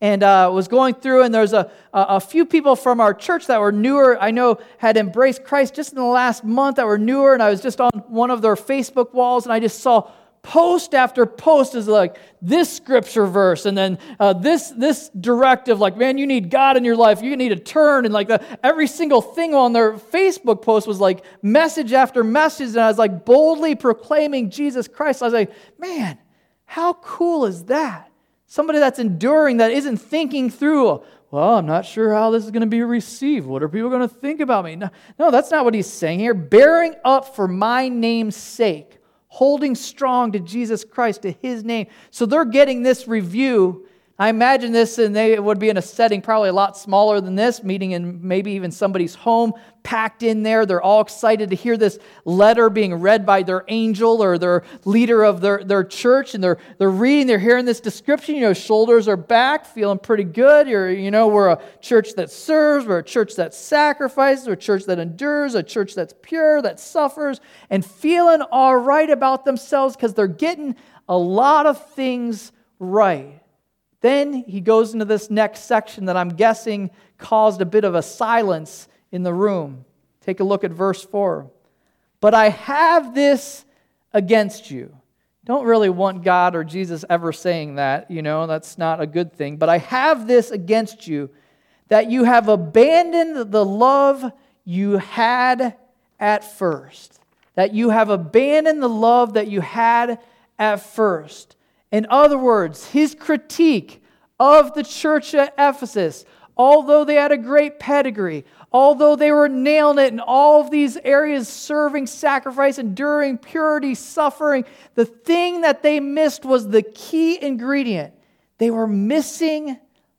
And 0.00 0.22
uh, 0.22 0.50
was 0.52 0.68
going 0.68 0.94
through, 0.94 1.22
and 1.22 1.34
there's 1.34 1.52
a, 1.52 1.70
a 1.92 2.20
few 2.20 2.44
people 2.44 2.76
from 2.76 3.00
our 3.00 3.14
church 3.14 3.46
that 3.46 3.60
were 3.60 3.72
newer, 3.72 4.20
I 4.20 4.32
know 4.32 4.58
had 4.78 4.96
embraced 4.96 5.44
Christ 5.44 5.74
just 5.74 5.92
in 5.92 5.96
the 5.96 6.04
last 6.04 6.44
month 6.44 6.76
that 6.76 6.86
were 6.86 6.98
newer. 6.98 7.32
And 7.32 7.42
I 7.42 7.50
was 7.50 7.62
just 7.62 7.80
on 7.80 7.90
one 8.08 8.30
of 8.30 8.42
their 8.42 8.56
Facebook 8.56 9.14
walls, 9.14 9.46
and 9.46 9.52
I 9.52 9.60
just 9.60 9.80
saw 9.80 10.10
post 10.44 10.94
after 10.94 11.24
post 11.24 11.74
is 11.74 11.88
like 11.88 12.18
this 12.42 12.70
scripture 12.70 13.26
verse 13.26 13.64
and 13.64 13.76
then 13.76 13.98
uh, 14.20 14.34
this 14.34 14.68
this 14.76 15.08
directive 15.18 15.80
like 15.80 15.96
man 15.96 16.18
you 16.18 16.26
need 16.26 16.50
god 16.50 16.76
in 16.76 16.84
your 16.84 16.94
life 16.94 17.22
you 17.22 17.34
need 17.34 17.48
to 17.48 17.56
turn 17.56 18.04
and 18.04 18.12
like 18.12 18.28
the, 18.28 18.40
every 18.62 18.86
single 18.86 19.22
thing 19.22 19.54
on 19.54 19.72
their 19.72 19.94
facebook 19.94 20.60
post 20.60 20.86
was 20.86 21.00
like 21.00 21.24
message 21.40 21.94
after 21.94 22.22
message 22.22 22.68
and 22.68 22.80
i 22.80 22.88
was 22.88 22.98
like 22.98 23.24
boldly 23.24 23.74
proclaiming 23.74 24.50
jesus 24.50 24.86
christ 24.86 25.22
i 25.22 25.24
was 25.24 25.32
like 25.32 25.50
man 25.78 26.18
how 26.66 26.92
cool 26.92 27.46
is 27.46 27.64
that 27.64 28.12
somebody 28.54 28.78
that's 28.78 29.00
enduring 29.00 29.56
that 29.56 29.72
isn't 29.72 29.96
thinking 29.96 30.48
through 30.48 31.02
well 31.32 31.56
i'm 31.56 31.66
not 31.66 31.84
sure 31.84 32.14
how 32.14 32.30
this 32.30 32.44
is 32.44 32.52
going 32.52 32.60
to 32.60 32.66
be 32.66 32.82
received. 32.82 33.46
What 33.46 33.64
are 33.64 33.68
people 33.68 33.90
going 33.90 34.08
to 34.08 34.14
think 34.14 34.38
about 34.38 34.64
me? 34.64 34.76
No, 34.76 34.90
no 35.18 35.30
that's 35.32 35.50
not 35.50 35.64
what 35.64 35.74
he's 35.74 35.92
saying 35.92 36.20
here. 36.20 36.34
Bearing 36.34 36.94
up 37.04 37.34
for 37.34 37.48
my 37.48 37.88
name's 37.88 38.36
sake 38.36 39.00
holding 39.34 39.74
strong 39.74 40.30
to 40.30 40.38
Jesus 40.38 40.84
Christ, 40.84 41.22
to 41.22 41.32
his 41.32 41.64
name. 41.64 41.88
So 42.12 42.24
they're 42.24 42.44
getting 42.44 42.84
this 42.84 43.08
review 43.08 43.88
I 44.16 44.28
imagine 44.28 44.70
this, 44.70 44.98
and 44.98 45.14
they 45.14 45.40
would 45.40 45.58
be 45.58 45.70
in 45.70 45.76
a 45.76 45.82
setting 45.82 46.22
probably 46.22 46.48
a 46.48 46.52
lot 46.52 46.76
smaller 46.76 47.20
than 47.20 47.34
this, 47.34 47.64
meeting 47.64 47.90
in 47.90 48.26
maybe 48.26 48.52
even 48.52 48.70
somebody's 48.70 49.16
home, 49.16 49.54
packed 49.82 50.22
in 50.22 50.44
there. 50.44 50.64
They're 50.64 50.80
all 50.80 51.00
excited 51.00 51.50
to 51.50 51.56
hear 51.56 51.76
this 51.76 51.98
letter 52.24 52.70
being 52.70 52.94
read 52.94 53.26
by 53.26 53.42
their 53.42 53.64
angel 53.66 54.22
or 54.22 54.38
their 54.38 54.62
leader 54.84 55.24
of 55.24 55.40
their, 55.40 55.64
their 55.64 55.82
church, 55.82 56.36
and 56.36 56.44
they're, 56.44 56.58
they're 56.78 56.90
reading, 56.90 57.26
they're 57.26 57.40
hearing 57.40 57.64
this 57.64 57.80
description. 57.80 58.36
You 58.36 58.42
know, 58.42 58.52
shoulders 58.52 59.08
are 59.08 59.16
back, 59.16 59.66
feeling 59.66 59.98
pretty 59.98 60.22
good. 60.22 60.68
You're, 60.68 60.92
you 60.92 61.10
know, 61.10 61.26
we're 61.26 61.50
a 61.50 61.60
church 61.80 62.14
that 62.14 62.30
serves, 62.30 62.86
we're 62.86 62.98
a 62.98 63.04
church 63.04 63.34
that 63.34 63.52
sacrifices, 63.52 64.46
we're 64.46 64.52
a 64.52 64.56
church 64.56 64.84
that 64.84 65.00
endures, 65.00 65.56
a 65.56 65.62
church 65.64 65.96
that's 65.96 66.14
pure, 66.22 66.62
that 66.62 66.78
suffers, 66.78 67.40
and 67.68 67.84
feeling 67.84 68.42
all 68.52 68.76
right 68.76 69.10
about 69.10 69.44
themselves 69.44 69.96
because 69.96 70.14
they're 70.14 70.28
getting 70.28 70.76
a 71.08 71.18
lot 71.18 71.66
of 71.66 71.84
things 71.94 72.52
right. 72.78 73.40
Then 74.04 74.34
he 74.34 74.60
goes 74.60 74.92
into 74.92 75.06
this 75.06 75.30
next 75.30 75.60
section 75.60 76.04
that 76.04 76.16
I'm 76.18 76.28
guessing 76.28 76.90
caused 77.16 77.62
a 77.62 77.64
bit 77.64 77.84
of 77.84 77.94
a 77.94 78.02
silence 78.02 78.86
in 79.10 79.22
the 79.22 79.32
room. 79.32 79.86
Take 80.20 80.40
a 80.40 80.44
look 80.44 80.62
at 80.62 80.72
verse 80.72 81.02
4. 81.02 81.50
But 82.20 82.34
I 82.34 82.50
have 82.50 83.14
this 83.14 83.64
against 84.12 84.70
you. 84.70 84.94
Don't 85.46 85.64
really 85.64 85.88
want 85.88 86.22
God 86.22 86.54
or 86.54 86.64
Jesus 86.64 87.06
ever 87.08 87.32
saying 87.32 87.76
that, 87.76 88.10
you 88.10 88.20
know, 88.20 88.46
that's 88.46 88.76
not 88.76 89.00
a 89.00 89.06
good 89.06 89.32
thing. 89.32 89.56
But 89.56 89.70
I 89.70 89.78
have 89.78 90.26
this 90.26 90.50
against 90.50 91.06
you 91.06 91.30
that 91.88 92.10
you 92.10 92.24
have 92.24 92.50
abandoned 92.50 93.52
the 93.52 93.64
love 93.64 94.30
you 94.66 94.98
had 94.98 95.78
at 96.20 96.44
first. 96.58 97.20
That 97.54 97.72
you 97.72 97.88
have 97.88 98.10
abandoned 98.10 98.82
the 98.82 98.86
love 98.86 99.32
that 99.32 99.48
you 99.48 99.62
had 99.62 100.18
at 100.58 100.80
first. 100.80 101.56
In 101.94 102.08
other 102.10 102.36
words, 102.36 102.86
his 102.86 103.14
critique 103.14 104.02
of 104.40 104.74
the 104.74 104.82
church 104.82 105.32
at 105.32 105.54
Ephesus, 105.56 106.24
although 106.56 107.04
they 107.04 107.14
had 107.14 107.30
a 107.30 107.36
great 107.36 107.78
pedigree, 107.78 108.44
although 108.72 109.14
they 109.14 109.30
were 109.30 109.48
nailing 109.48 110.04
it 110.04 110.12
in 110.12 110.18
all 110.18 110.60
of 110.60 110.72
these 110.72 110.96
areas, 110.96 111.46
serving, 111.46 112.08
sacrifice, 112.08 112.78
enduring, 112.80 113.38
purity, 113.38 113.94
suffering, 113.94 114.64
the 114.96 115.04
thing 115.04 115.60
that 115.60 115.84
they 115.84 116.00
missed 116.00 116.44
was 116.44 116.66
the 116.66 116.82
key 116.82 117.40
ingredient. 117.40 118.12
They 118.58 118.72
were 118.72 118.88
missing 118.88 119.78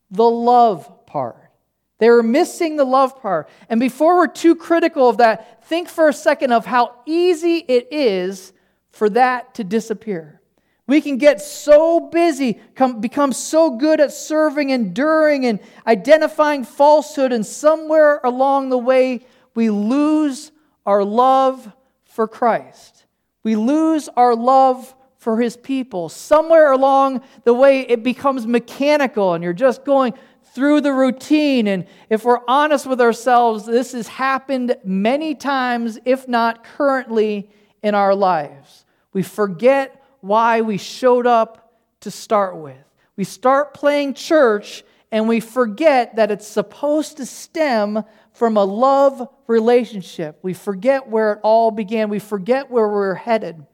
the 0.10 0.24
love 0.24 1.05
part. 1.05 1.51
They 1.98 2.10
were 2.10 2.24
missing 2.24 2.77
the 2.77 2.86
love 2.86 3.22
part. 3.22 3.50
And 3.67 3.82
before 3.82 4.15
we're 4.15 4.27
too 4.27 4.55
critical 4.55 5.10
of 5.10 5.17
that, 5.17 5.65
think 5.65 5.89
for 5.89 6.08
a 6.08 6.13
second 6.13 6.53
of 6.53 6.65
how 6.65 6.96
easy 7.05 7.58
it 7.58 7.89
is 7.91 8.53
for 8.91 9.10
that 9.10 9.55
to 9.55 9.65
disappear. 9.65 10.39
We 10.88 11.01
can 11.01 11.18
get 11.18 11.42
so 11.42 12.00
busy, 12.00 12.60
come, 12.75 13.01
become 13.01 13.34
so 13.34 13.72
good 13.72 14.00
at 14.00 14.12
serving, 14.12 14.70
enduring, 14.70 15.46
and 15.46 15.60
identifying 15.88 16.63
falsehood, 16.63 17.32
and 17.32 17.46
somewhere 17.46 18.22
along 18.24 18.70
the 18.70 18.77
way, 18.77 19.25
we 19.56 19.70
lose 19.72 20.51
our 20.86 21.04
love 21.04 21.72
for 22.04 22.27
Christ. 22.27 23.06
We 23.42 23.56
lose 23.56 24.10
our 24.10 24.36
love 24.36 24.94
for 25.18 25.42
his 25.42 25.58
people. 25.58 26.08
Somewhere 26.08 26.72
along 26.72 27.22
the 27.46 27.54
way, 27.54 27.82
it 27.82 28.04
becomes 28.04 28.46
mechanical, 28.46 29.34
and 29.34 29.44
you're 29.44 29.54
just 29.54 29.86
going 29.86 30.13
through 30.54 30.82
the 30.82 30.94
routine. 30.94 31.68
And 31.68 31.88
if 32.12 32.24
we're 32.24 32.42
honest 32.48 32.86
with 32.86 33.01
ourselves, 33.01 33.65
this 33.65 33.94
has 33.94 34.08
happened 34.08 34.75
many 34.84 35.34
times, 35.34 35.98
if 36.06 36.27
not 36.27 36.63
currently, 36.63 37.50
in 37.82 37.96
our 37.96 38.13
lives. 38.13 38.86
We 39.13 39.24
forget 39.24 40.05
why 40.25 40.62
we 40.62 40.77
showed 40.77 41.27
up 41.27 41.72
to 42.00 42.10
start 42.10 42.58
with. 42.58 42.75
We 43.15 43.24
start 43.24 43.74
playing 43.74 44.15
church 44.15 44.84
and 45.12 45.27
we 45.27 45.39
forget 45.39 46.15
that 46.15 46.32
it's 46.32 46.48
supposed 46.48 47.17
to 47.17 47.25
stem 47.25 48.03
from 48.34 48.58
a 48.58 48.63
love 48.63 49.29
relationship. 49.48 50.39
We 50.41 50.53
forget 50.53 51.08
where 51.08 51.34
it 51.34 51.39
all 51.44 51.70
began. 51.70 52.10
We 52.10 52.20
forget 52.20 52.72
where 52.72 52.88
we're 52.88 53.13
headed. 53.13 53.65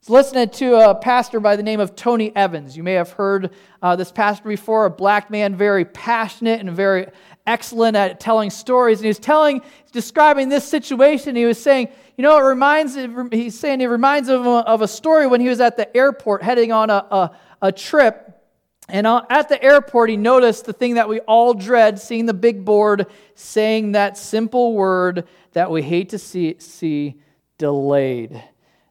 Was 0.00 0.08
listening 0.08 0.48
to 0.50 0.76
a 0.76 0.94
pastor 0.94 1.40
by 1.40 1.56
the 1.56 1.62
name 1.62 1.80
of 1.80 1.96
Tony 1.96 2.34
Evans. 2.34 2.76
You 2.76 2.82
may 2.82 2.94
have 2.94 3.10
heard 3.10 3.50
uh, 3.82 3.96
this 3.96 4.10
pastor 4.10 4.48
before, 4.48 4.86
a 4.86 4.90
black 4.90 5.30
man, 5.30 5.56
very 5.56 5.84
passionate 5.84 6.60
and 6.60 6.70
very 6.70 7.08
excellent 7.50 7.96
at 7.96 8.20
telling 8.20 8.48
stories. 8.48 8.98
And 8.98 9.04
he 9.04 9.08
was 9.08 9.18
telling, 9.18 9.60
describing 9.92 10.48
this 10.48 10.66
situation. 10.66 11.34
He 11.34 11.44
was 11.44 11.60
saying, 11.60 11.88
you 12.16 12.22
know, 12.22 12.38
it 12.38 12.42
reminds, 12.42 12.94
he's 13.32 13.58
saying 13.58 13.80
it 13.80 13.86
reminds 13.86 14.28
him 14.28 14.46
of 14.46 14.82
a 14.82 14.88
story 14.88 15.26
when 15.26 15.40
he 15.40 15.48
was 15.48 15.60
at 15.60 15.76
the 15.76 15.94
airport 15.96 16.42
heading 16.42 16.70
on 16.70 16.90
a, 16.90 17.06
a, 17.10 17.30
a 17.62 17.72
trip. 17.72 18.26
And 18.88 19.06
uh, 19.06 19.22
at 19.30 19.48
the 19.48 19.62
airport, 19.62 20.10
he 20.10 20.16
noticed 20.16 20.64
the 20.64 20.72
thing 20.72 20.94
that 20.94 21.08
we 21.08 21.20
all 21.20 21.54
dread 21.54 21.98
seeing 21.98 22.26
the 22.26 22.34
big 22.34 22.64
board 22.64 23.06
saying 23.34 23.92
that 23.92 24.16
simple 24.16 24.74
word 24.74 25.26
that 25.52 25.70
we 25.70 25.82
hate 25.82 26.10
to 26.10 26.18
see, 26.18 26.56
see 26.58 27.20
delayed. 27.58 28.42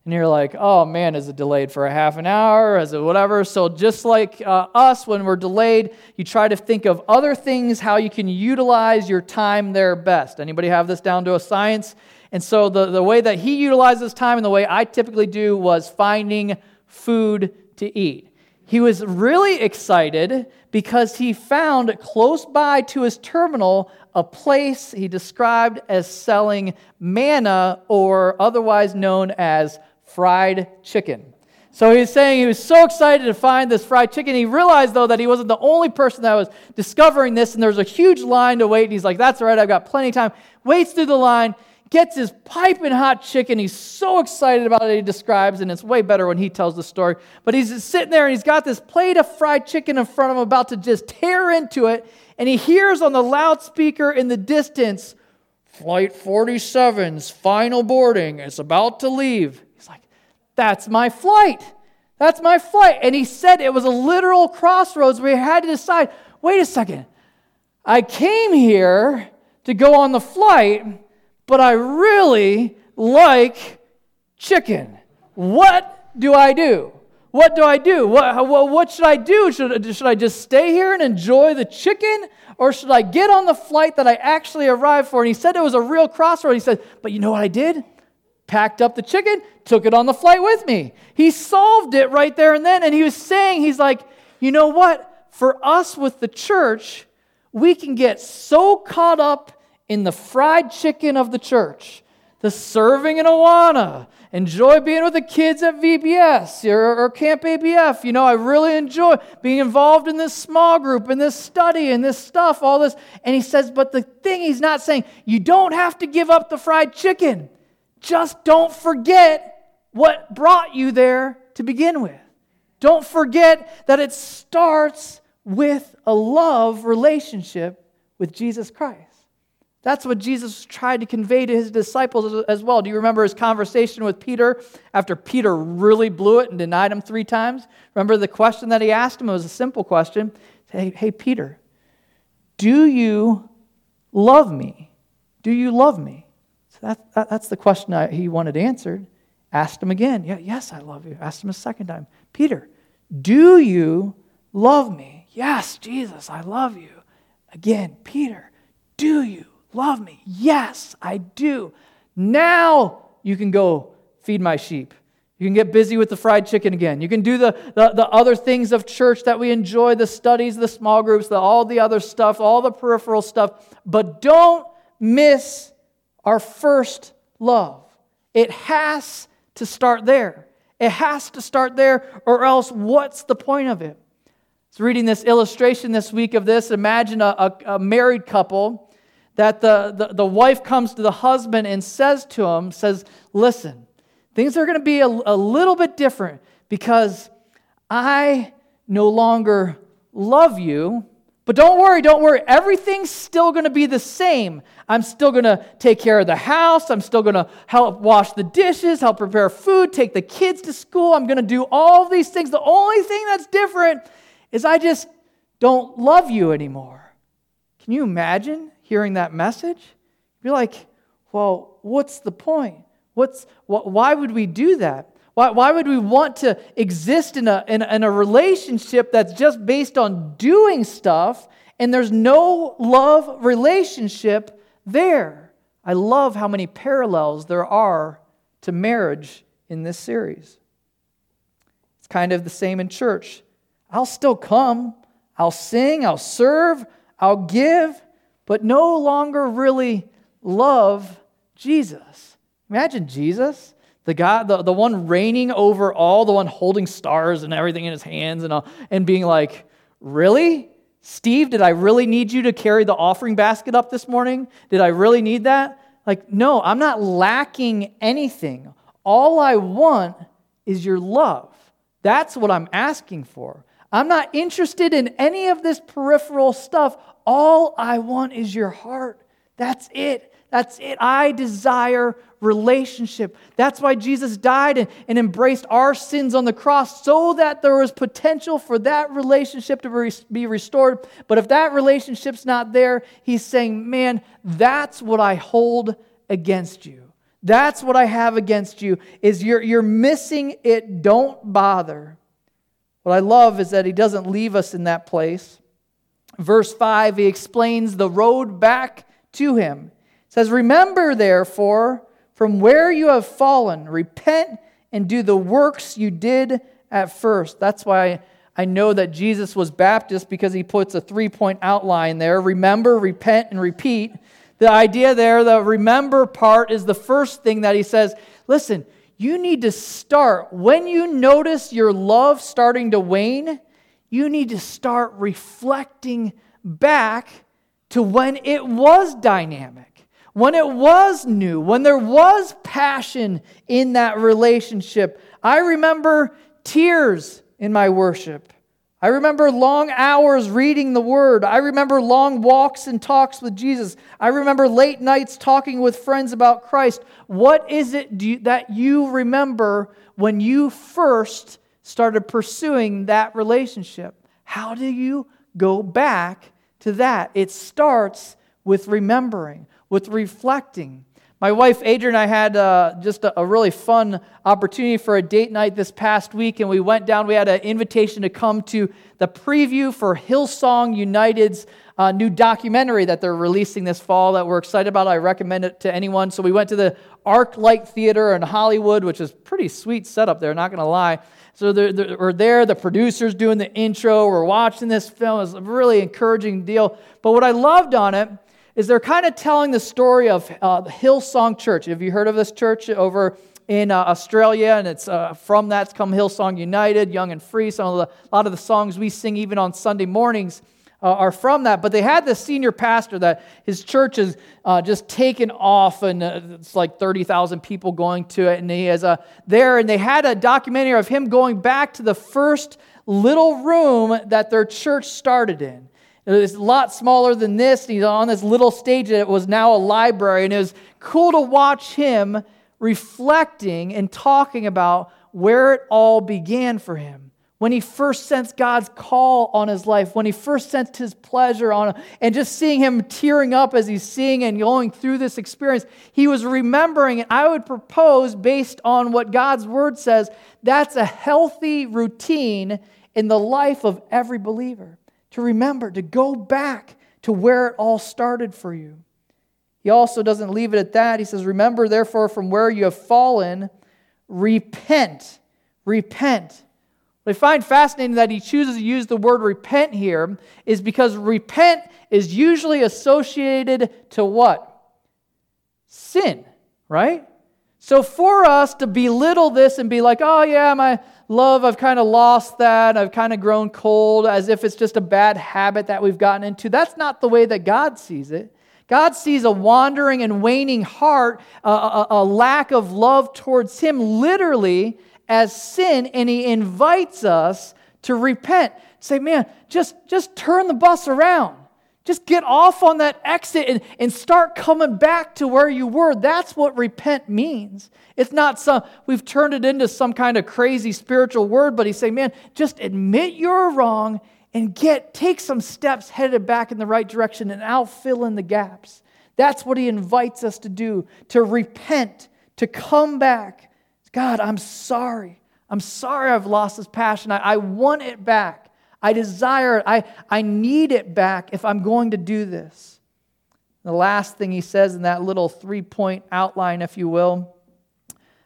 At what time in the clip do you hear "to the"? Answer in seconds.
190.94-191.10, 378.63-379.28, 386.69-386.97, 421.95-422.15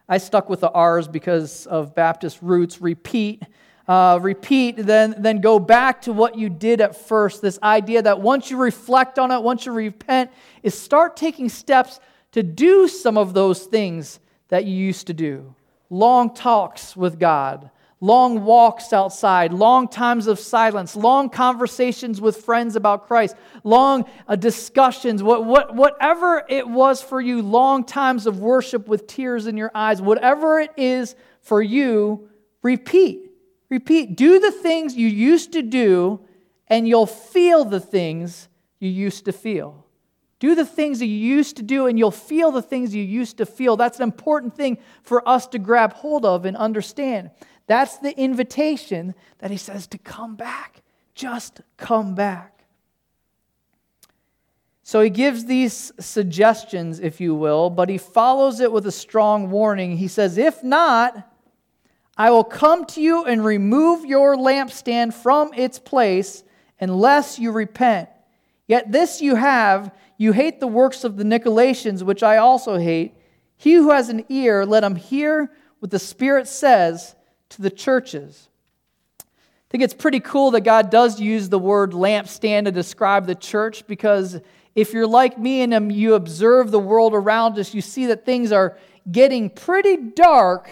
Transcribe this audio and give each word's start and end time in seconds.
I 0.07 0.17
stuck 0.19 0.49
with 0.49 0.59
the 0.59 0.69
R's 0.69 1.07
because 1.07 1.65
of 1.65 1.95
Baptist 1.95 2.39
roots. 2.41 2.81
Repeat. 2.81 3.43
Uh, 3.85 4.17
repeat, 4.21 4.77
then, 4.77 5.13
then 5.17 5.41
go 5.41 5.59
back 5.59 6.03
to 6.03 6.13
what 6.13 6.37
you 6.37 6.49
did 6.49 6.79
at 6.79 6.95
first. 6.95 7.41
This 7.41 7.59
idea 7.61 8.01
that 8.01 8.21
once 8.21 8.49
you 8.49 8.55
reflect 8.55 9.19
on 9.19 9.29
it, 9.29 9.43
once 9.43 9.65
you 9.65 9.73
repent, 9.73 10.31
is 10.61 10.77
start 10.79 11.17
taking 11.17 11.49
steps 11.49 11.99
to 12.31 12.43
do 12.43 12.87
some 12.87 13.17
of 13.17 13.33
those 13.33 13.63
things 13.63 14.21
that 14.47 14.63
you 14.63 14.73
used 14.73 15.07
to 15.07 15.13
do. 15.13 15.53
Long 15.89 16.33
talks 16.33 16.95
with 16.95 17.19
God, 17.19 17.71
long 18.03 18.43
walks 18.43 18.91
outside, 18.91 19.53
long 19.53 19.87
times 19.87 20.27
of 20.27 20.37
silence, 20.37 20.93
long 20.93 21.29
conversations 21.29 22.19
with 22.19 22.35
friends 22.35 22.75
about 22.75 23.07
Christ, 23.07 23.33
long 23.63 24.03
uh, 24.27 24.35
discussions, 24.35 25.23
what, 25.23 25.45
what, 25.45 25.73
whatever 25.73 26.43
it 26.49 26.67
was 26.67 27.01
for 27.01 27.21
you, 27.21 27.41
long 27.41 27.85
times 27.85 28.27
of 28.27 28.39
worship 28.39 28.89
with 28.89 29.07
tears 29.07 29.47
in 29.47 29.55
your 29.55 29.71
eyes, 29.73 30.01
whatever 30.01 30.59
it 30.59 30.71
is 30.75 31.15
for 31.39 31.61
you, 31.61 32.27
repeat. 32.61 33.31
Repeat. 33.69 34.17
Do 34.17 34.37
the 34.37 34.51
things 34.51 34.97
you 34.97 35.07
used 35.07 35.53
to 35.53 35.61
do, 35.61 36.19
and 36.67 36.85
you'll 36.85 37.05
feel 37.05 37.63
the 37.63 37.79
things 37.79 38.49
you 38.81 38.89
used 38.89 39.23
to 39.25 39.31
feel. 39.31 39.83
Do 40.39 40.55
the 40.55 40.65
things 40.65 40.99
that 40.99 41.05
you 41.05 41.15
used 41.15 41.55
to 41.55 41.63
do, 41.63 41.87
and 41.87 41.97
you'll 41.97 42.11
feel 42.11 42.51
the 42.51 42.61
things 42.61 42.93
you 42.93 43.01
used 43.01 43.37
to 43.37 43.45
feel. 43.45 43.77
That's 43.77 43.99
an 43.99 44.03
important 44.03 44.57
thing 44.57 44.77
for 45.01 45.25
us 45.25 45.47
to 45.47 45.57
grab 45.57 45.93
hold 45.93 46.25
of 46.25 46.43
and 46.43 46.57
understand. 46.57 47.31
That's 47.67 47.97
the 47.97 48.17
invitation 48.19 49.15
that 49.39 49.51
he 49.51 49.57
says 49.57 49.87
to 49.87 49.97
come 49.97 50.35
back. 50.35 50.81
Just 51.15 51.61
come 51.77 52.15
back. 52.15 52.65
So 54.83 54.99
he 55.01 55.09
gives 55.09 55.45
these 55.45 55.93
suggestions, 55.99 56.99
if 56.99 57.21
you 57.21 57.33
will, 57.33 57.69
but 57.69 57.87
he 57.87 57.97
follows 57.97 58.59
it 58.59 58.71
with 58.71 58.85
a 58.85 58.91
strong 58.91 59.49
warning. 59.49 59.97
He 59.97 60.09
says, 60.09 60.37
If 60.37 60.63
not, 60.63 61.29
I 62.17 62.31
will 62.31 62.43
come 62.43 62.85
to 62.87 63.01
you 63.01 63.23
and 63.23 63.45
remove 63.45 64.05
your 64.05 64.35
lampstand 64.35 65.13
from 65.13 65.53
its 65.53 65.79
place 65.79 66.43
unless 66.79 67.39
you 67.39 67.51
repent. 67.51 68.09
Yet 68.67 68.91
this 68.91 69.21
you 69.21 69.35
have 69.35 69.91
you 70.17 70.31
hate 70.31 70.59
the 70.59 70.67
works 70.67 71.03
of 71.03 71.17
the 71.17 71.23
Nicolaitans, 71.23 72.03
which 72.03 72.23
I 72.23 72.37
also 72.37 72.77
hate. 72.77 73.13
He 73.57 73.73
who 73.73 73.91
has 73.91 74.09
an 74.09 74.25
ear, 74.29 74.65
let 74.65 74.83
him 74.83 74.95
hear 74.95 75.51
what 75.79 75.91
the 75.91 75.99
Spirit 75.99 76.47
says 76.47 77.15
to 77.55 77.61
the 77.61 77.69
churches. 77.69 78.49
I 79.19 79.23
think 79.69 79.83
it's 79.83 79.93
pretty 79.93 80.19
cool 80.19 80.51
that 80.51 80.61
God 80.61 80.89
does 80.89 81.19
use 81.19 81.49
the 81.49 81.59
word 81.59 81.91
lampstand 81.91 82.65
to 82.65 82.71
describe 82.71 83.25
the 83.25 83.35
church 83.35 83.87
because 83.87 84.39
if 84.75 84.93
you're 84.93 85.07
like 85.07 85.37
me 85.37 85.61
and 85.61 85.73
um, 85.73 85.91
you 85.91 86.15
observe 86.15 86.71
the 86.71 86.79
world 86.79 87.13
around 87.13 87.57
us, 87.57 87.73
you 87.73 87.81
see 87.81 88.07
that 88.07 88.25
things 88.25 88.51
are 88.51 88.77
getting 89.11 89.49
pretty 89.49 89.97
dark 89.97 90.69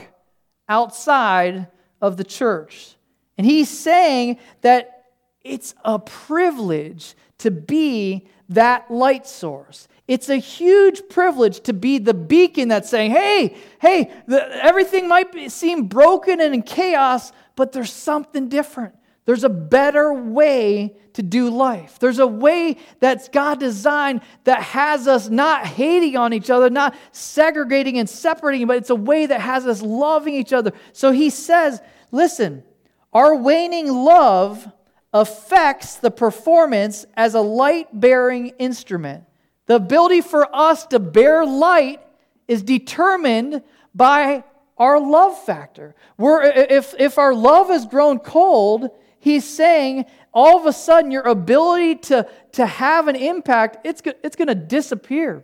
outside 0.67 1.67
of 2.02 2.17
the 2.17 2.24
church. 2.24 2.96
And 3.38 3.46
he's 3.46 3.70
saying 3.70 4.38
that 4.62 5.06
it's 5.44 5.74
a 5.84 6.00
privilege 6.00 7.15
to 7.39 7.52
be 7.52 8.28
that 8.51 8.91
light 8.91 9.27
source. 9.27 9.87
It's 10.07 10.29
a 10.29 10.37
huge 10.37 11.03
privilege 11.09 11.61
to 11.61 11.73
be 11.73 11.97
the 11.97 12.13
beacon 12.13 12.67
that's 12.67 12.89
saying, 12.89 13.11
hey, 13.11 13.55
hey, 13.79 14.11
the, 14.27 14.63
everything 14.63 15.07
might 15.07 15.31
be, 15.31 15.49
seem 15.49 15.87
broken 15.87 16.41
and 16.41 16.53
in 16.53 16.63
chaos, 16.63 17.31
but 17.55 17.71
there's 17.71 17.93
something 17.93 18.49
different. 18.49 18.95
There's 19.25 19.43
a 19.43 19.49
better 19.49 20.13
way 20.13 20.97
to 21.13 21.23
do 21.23 21.49
life. 21.49 21.99
There's 21.99 22.19
a 22.19 22.27
way 22.27 22.77
that's 22.99 23.29
God 23.29 23.59
designed 23.59 24.21
that 24.45 24.61
has 24.61 25.07
us 25.07 25.29
not 25.29 25.65
hating 25.65 26.17
on 26.17 26.33
each 26.33 26.49
other, 26.49 26.69
not 26.69 26.95
segregating 27.11 27.97
and 27.97 28.09
separating, 28.09 28.67
but 28.67 28.77
it's 28.77 28.89
a 28.89 28.95
way 28.95 29.25
that 29.25 29.41
has 29.41 29.67
us 29.67 29.81
loving 29.81 30.33
each 30.33 30.53
other. 30.53 30.73
So 30.93 31.11
he 31.11 31.29
says, 31.29 31.81
listen, 32.11 32.63
our 33.13 33.35
waning 33.35 33.87
love 33.87 34.69
affects 35.13 35.97
the 35.97 36.12
performance 36.12 37.06
as 37.15 37.34
a 37.34 37.41
light 37.41 37.88
bearing 37.93 38.47
instrument. 38.60 39.24
The 39.65 39.76
ability 39.76 40.21
for 40.21 40.54
us 40.56 40.86
to 40.88 41.00
bear 41.00 41.45
light 41.45 42.02
is 42.47 42.63
determined 42.63 43.63
by 43.93 44.43
our 44.78 45.00
love 45.00 45.41
factor. 45.43 45.95
We're, 46.17 46.43
if, 46.43 46.95
if 46.97 47.17
our 47.17 47.34
love 47.34 47.67
has 47.67 47.86
grown 47.86 48.19
cold, 48.19 48.89
he's 49.19 49.47
saying 49.47 50.06
all 50.34 50.60
of 50.60 50.65
a 50.65 50.74
sudden 50.74 51.12
your 51.12 51.24
ability 51.24 51.95
to, 51.95 52.28
to 52.54 52.65
have 52.65 53.08
an 53.08 53.15
impact, 53.15 53.86
it's, 53.86 54.02
it's 54.24 54.36
going 54.36 54.47
to 54.47 54.56
disappear. 54.56 55.43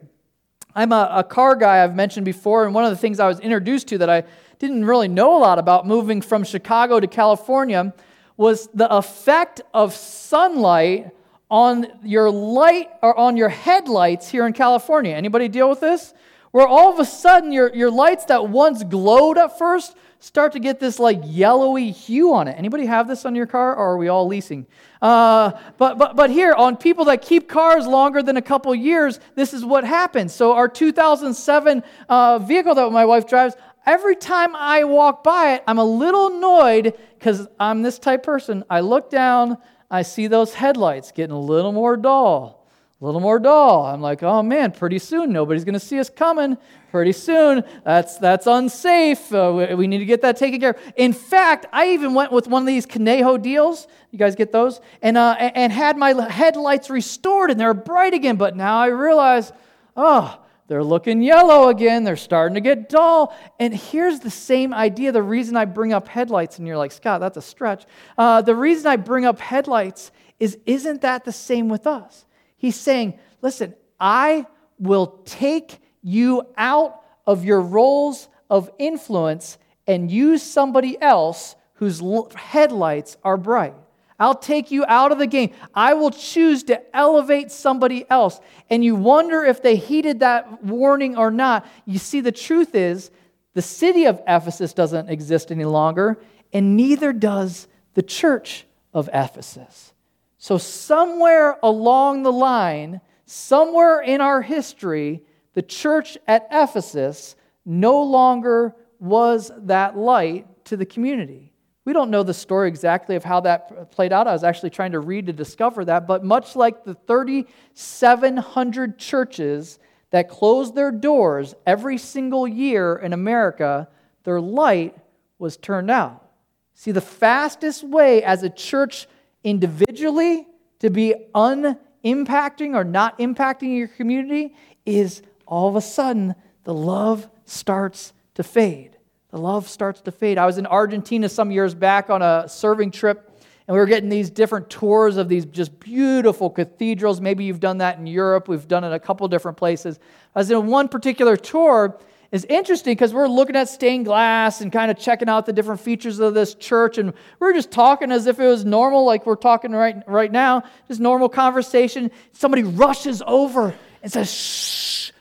I'm 0.73 0.91
a, 0.91 1.09
a 1.11 1.23
car 1.23 1.55
guy 1.55 1.83
I've 1.83 1.95
mentioned 1.95 2.25
before, 2.25 2.65
and 2.65 2.73
one 2.73 2.83
of 2.83 2.89
the 2.89 2.97
things 2.97 3.19
I 3.19 3.27
was 3.27 3.39
introduced 3.39 3.87
to 3.89 3.97
that 3.99 4.09
I 4.09 4.23
didn't 4.59 4.85
really 4.85 5.07
know 5.07 5.37
a 5.37 5.39
lot 5.39 5.59
about 5.59 5.85
moving 5.85 6.21
from 6.21 6.43
Chicago 6.43 6.99
to 6.99 7.07
California 7.07 7.93
was 8.37 8.69
the 8.73 8.89
effect 8.95 9.61
of 9.73 9.93
sunlight 9.93 11.11
on 11.49 11.87
your 12.03 12.29
light 12.29 12.89
or 13.01 13.17
on 13.17 13.35
your 13.35 13.49
headlights 13.49 14.29
here 14.29 14.45
in 14.45 14.53
California. 14.53 15.15
Anybody 15.15 15.47
deal 15.47 15.69
with 15.69 15.79
this? 15.79 16.13
Where 16.51 16.67
all 16.67 16.91
of 16.91 16.99
a 16.99 17.05
sudden 17.05 17.51
your, 17.51 17.73
your 17.75 17.91
lights 17.91 18.25
that 18.25 18.47
once 18.49 18.83
glowed 18.83 19.37
at 19.37 19.57
first 19.57 19.95
start 20.19 20.51
to 20.53 20.59
get 20.59 20.79
this 20.79 20.99
like 20.99 21.19
yellowy 21.23 21.91
hue 21.91 22.33
on 22.33 22.47
it. 22.47 22.55
Anybody 22.57 22.85
have 22.85 23.07
this 23.07 23.25
on 23.25 23.35
your 23.35 23.45
car 23.45 23.75
or 23.75 23.93
are 23.93 23.97
we 23.97 24.07
all 24.07 24.27
leasing? 24.27 24.65
Uh, 25.01 25.51
but, 25.77 25.97
but, 25.97 26.15
but 26.15 26.29
here, 26.29 26.53
on 26.53 26.75
people 26.75 27.05
that 27.05 27.21
keep 27.21 27.47
cars 27.47 27.85
longer 27.85 28.23
than 28.23 28.35
a 28.37 28.41
couple 28.41 28.73
years, 28.73 29.19
this 29.35 29.53
is 29.53 29.63
what 29.63 29.83
happens. 29.83 30.33
So, 30.33 30.53
our 30.53 30.67
2007 30.67 31.83
uh, 32.09 32.39
vehicle 32.39 32.73
that 32.75 32.91
my 32.91 33.05
wife 33.05 33.27
drives, 33.27 33.55
every 33.87 34.17
time 34.17 34.55
I 34.55 34.83
walk 34.83 35.23
by 35.23 35.53
it, 35.53 35.63
I'm 35.65 35.79
a 35.79 35.85
little 35.85 36.27
annoyed 36.27 36.93
because 37.17 37.47
I'm 37.59 37.81
this 37.81 37.97
type 37.97 38.21
person. 38.21 38.63
I 38.69 38.81
look 38.81 39.09
down, 39.09 39.57
I 39.89 40.01
see 40.01 40.27
those 40.27 40.53
headlights 40.53 41.11
getting 41.13 41.35
a 41.35 41.39
little 41.39 41.71
more 41.71 41.95
dull, 41.95 42.67
a 43.01 43.05
little 43.05 43.21
more 43.21 43.39
dull. 43.39 43.85
I'm 43.85 44.01
like, 44.01 44.21
oh 44.21 44.43
man, 44.43 44.71
pretty 44.71 44.99
soon 44.99 45.31
nobody's 45.31 45.63
going 45.63 45.73
to 45.73 45.79
see 45.79 45.97
us 45.99 46.09
coming. 46.09 46.57
Pretty 46.91 47.13
soon, 47.13 47.63
that's, 47.83 48.17
that's 48.17 48.47
unsafe. 48.47 49.33
Uh, 49.33 49.75
we, 49.77 49.87
need 49.87 49.99
to 49.99 50.05
get 50.05 50.21
that 50.21 50.37
taken 50.37 50.59
care 50.59 50.71
of. 50.71 50.93
In 50.95 51.13
fact, 51.13 51.65
I 51.71 51.91
even 51.91 52.13
went 52.13 52.31
with 52.31 52.47
one 52.47 52.63
of 52.63 52.67
these 52.67 52.85
Conejo 52.85 53.37
deals. 53.37 53.87
You 54.11 54.19
guys 54.19 54.35
get 54.35 54.51
those? 54.51 54.81
And, 55.01 55.17
uh, 55.17 55.35
and 55.39 55.71
had 55.71 55.97
my 55.97 56.29
headlights 56.29 56.89
restored 56.89 57.51
and 57.51 57.59
they're 57.59 57.73
bright 57.73 58.13
again. 58.13 58.35
But 58.37 58.55
now 58.55 58.77
I 58.79 58.87
realize, 58.87 59.51
oh, 59.95 60.39
they're 60.67 60.83
looking 60.83 61.21
yellow 61.21 61.69
again. 61.69 62.03
They're 62.03 62.17
starting 62.17 62.55
to 62.55 62.61
get 62.61 62.89
dull. 62.89 63.35
And 63.59 63.73
here's 63.73 64.19
the 64.19 64.29
same 64.29 64.73
idea. 64.73 65.11
The 65.11 65.23
reason 65.23 65.55
I 65.55 65.65
bring 65.65 65.93
up 65.93 66.07
headlights, 66.07 66.57
and 66.57 66.67
you're 66.67 66.77
like, 66.77 66.91
Scott, 66.91 67.21
that's 67.21 67.37
a 67.37 67.41
stretch. 67.41 67.85
Uh, 68.17 68.41
the 68.41 68.55
reason 68.55 68.87
I 68.87 68.97
bring 68.97 69.25
up 69.25 69.39
headlights 69.39 70.11
is, 70.39 70.57
isn't 70.65 71.01
that 71.01 71.23
the 71.23 71.31
same 71.31 71.69
with 71.69 71.87
us? 71.87 72.25
He's 72.57 72.75
saying, 72.75 73.17
listen, 73.41 73.75
I 73.99 74.45
will 74.77 75.21
take 75.25 75.79
you 76.01 76.43
out 76.57 77.01
of 77.25 77.45
your 77.45 77.61
roles 77.61 78.27
of 78.49 78.69
influence 78.77 79.57
and 79.87 80.11
use 80.11 80.43
somebody 80.43 81.01
else 81.01 81.55
whose 81.75 82.01
headlights 82.35 83.17
are 83.23 83.37
bright. 83.37 83.75
I'll 84.19 84.35
take 84.35 84.71
you 84.71 84.83
out 84.87 85.11
of 85.11 85.19
the 85.19 85.27
game. 85.27 85.51
I 85.75 85.93
will 85.93 86.09
choose 86.09 86.63
to 86.63 86.81
elevate 86.95 87.51
somebody 87.51 88.05
else. 88.09 88.39
And 88.69 88.83
you 88.83 88.95
wonder 88.95 89.43
if 89.43 89.61
they 89.61 89.75
heeded 89.75 90.21
that 90.21 90.63
warning 90.63 91.17
or 91.17 91.29
not. 91.29 91.67
You 91.85 91.99
see, 91.99 92.21
the 92.21 92.31
truth 92.31 92.73
is, 92.73 93.11
the 93.53 93.61
city 93.61 94.05
of 94.05 94.21
Ephesus 94.27 94.73
doesn't 94.73 95.09
exist 95.09 95.51
any 95.51 95.65
longer, 95.65 96.19
and 96.53 96.77
neither 96.77 97.11
does 97.11 97.67
the 97.95 98.03
church 98.03 98.65
of 98.93 99.09
Ephesus. 99.13 99.93
So, 100.37 100.57
somewhere 100.59 101.57
along 101.63 102.21
the 102.21 102.31
line, 102.31 103.01
somewhere 103.25 104.01
in 104.01 104.21
our 104.21 104.41
history, 104.41 105.23
the 105.53 105.63
church 105.63 106.17
at 106.27 106.47
Ephesus 106.51 107.35
no 107.65 108.03
longer 108.03 108.75
was 108.99 109.51
that 109.57 109.97
light 109.97 110.65
to 110.65 110.77
the 110.77 110.85
community. 110.85 111.46
We 111.87 111.93
don't 111.93 112.11
know 112.11 112.21
the 112.21 112.33
story 112.33 112.67
exactly 112.67 113.15
of 113.15 113.23
how 113.23 113.39
that 113.39 113.91
played 113.91 114.11
out. 114.11 114.27
I 114.27 114.33
was 114.33 114.43
actually 114.43 114.71
trying 114.71 114.91
to 114.91 114.99
read 114.99 115.27
to 115.27 115.31
discover 115.31 115.85
that. 115.85 116.05
But 116.05 116.21
much 116.21 116.53
like 116.53 116.83
the 116.83 116.95
3,700 116.95 118.99
churches 118.99 119.79
that 120.09 120.27
closed 120.27 120.75
their 120.75 120.91
doors 120.91 121.55
every 121.65 121.97
single 121.97 122.45
year 122.45 122.97
in 122.97 123.13
America, 123.13 123.87
their 124.25 124.41
light 124.41 124.97
was 125.39 125.55
turned 125.55 125.89
out. 125.89 126.29
See, 126.73 126.91
the 126.91 126.99
fastest 126.99 127.85
way 127.85 128.21
as 128.21 128.43
a 128.43 128.49
church 128.49 129.07
individually 129.45 130.45
to 130.79 130.89
be 130.89 131.15
unimpacting 131.33 132.75
or 132.75 132.83
not 132.83 133.17
impacting 133.17 133.77
your 133.77 133.87
community 133.87 134.53
is 134.85 135.21
all 135.45 135.69
of 135.69 135.77
a 135.77 135.81
sudden 135.81 136.35
the 136.65 136.73
love 136.73 137.29
starts 137.45 138.11
to 138.33 138.43
fade 138.43 138.96
the 139.31 139.37
love 139.37 139.67
starts 139.67 140.01
to 140.01 140.11
fade. 140.11 140.37
I 140.37 140.45
was 140.45 140.57
in 140.57 140.65
Argentina 140.65 141.27
some 141.27 141.51
years 141.51 141.75
back 141.75 142.09
on 142.09 142.21
a 142.21 142.45
serving 142.47 142.91
trip, 142.91 143.29
and 143.67 143.73
we 143.73 143.79
were 143.79 143.85
getting 143.85 144.09
these 144.09 144.29
different 144.29 144.69
tours 144.69 145.17
of 145.17 145.27
these 145.27 145.45
just 145.45 145.77
beautiful 145.79 146.49
cathedrals. 146.49 147.19
Maybe 147.19 147.43
you've 147.43 147.59
done 147.59 147.79
that 147.79 147.99
in 147.99 148.07
Europe. 148.07 148.47
We've 148.47 148.67
done 148.67 148.85
it 148.85 148.93
a 148.93 148.99
couple 148.99 149.27
different 149.27 149.57
places. 149.57 149.99
I 150.33 150.39
was 150.39 150.49
in 150.49 150.67
one 150.67 150.87
particular 150.87 151.35
tour. 151.35 151.99
It's 152.31 152.45
interesting 152.45 152.91
because 152.91 153.13
we're 153.13 153.27
looking 153.27 153.57
at 153.57 153.67
stained 153.67 154.05
glass 154.05 154.61
and 154.61 154.71
kind 154.71 154.91
of 154.91 154.97
checking 154.97 155.27
out 155.27 155.45
the 155.45 155.53
different 155.53 155.81
features 155.81 156.19
of 156.19 156.33
this 156.33 156.55
church, 156.55 156.97
and 156.97 157.13
we're 157.39 157.53
just 157.53 157.71
talking 157.71 158.11
as 158.11 158.27
if 158.27 158.39
it 158.39 158.47
was 158.47 158.63
normal, 158.63 159.05
like 159.05 159.25
we're 159.25 159.35
talking 159.35 159.71
right, 159.71 160.01
right 160.07 160.31
now, 160.31 160.63
just 160.87 161.01
normal 161.01 161.27
conversation. 161.27 162.11
Somebody 162.31 162.63
rushes 162.63 163.21
over 163.27 163.75
and 164.01 164.11
says, 164.11 164.33
Shh, 164.33 165.11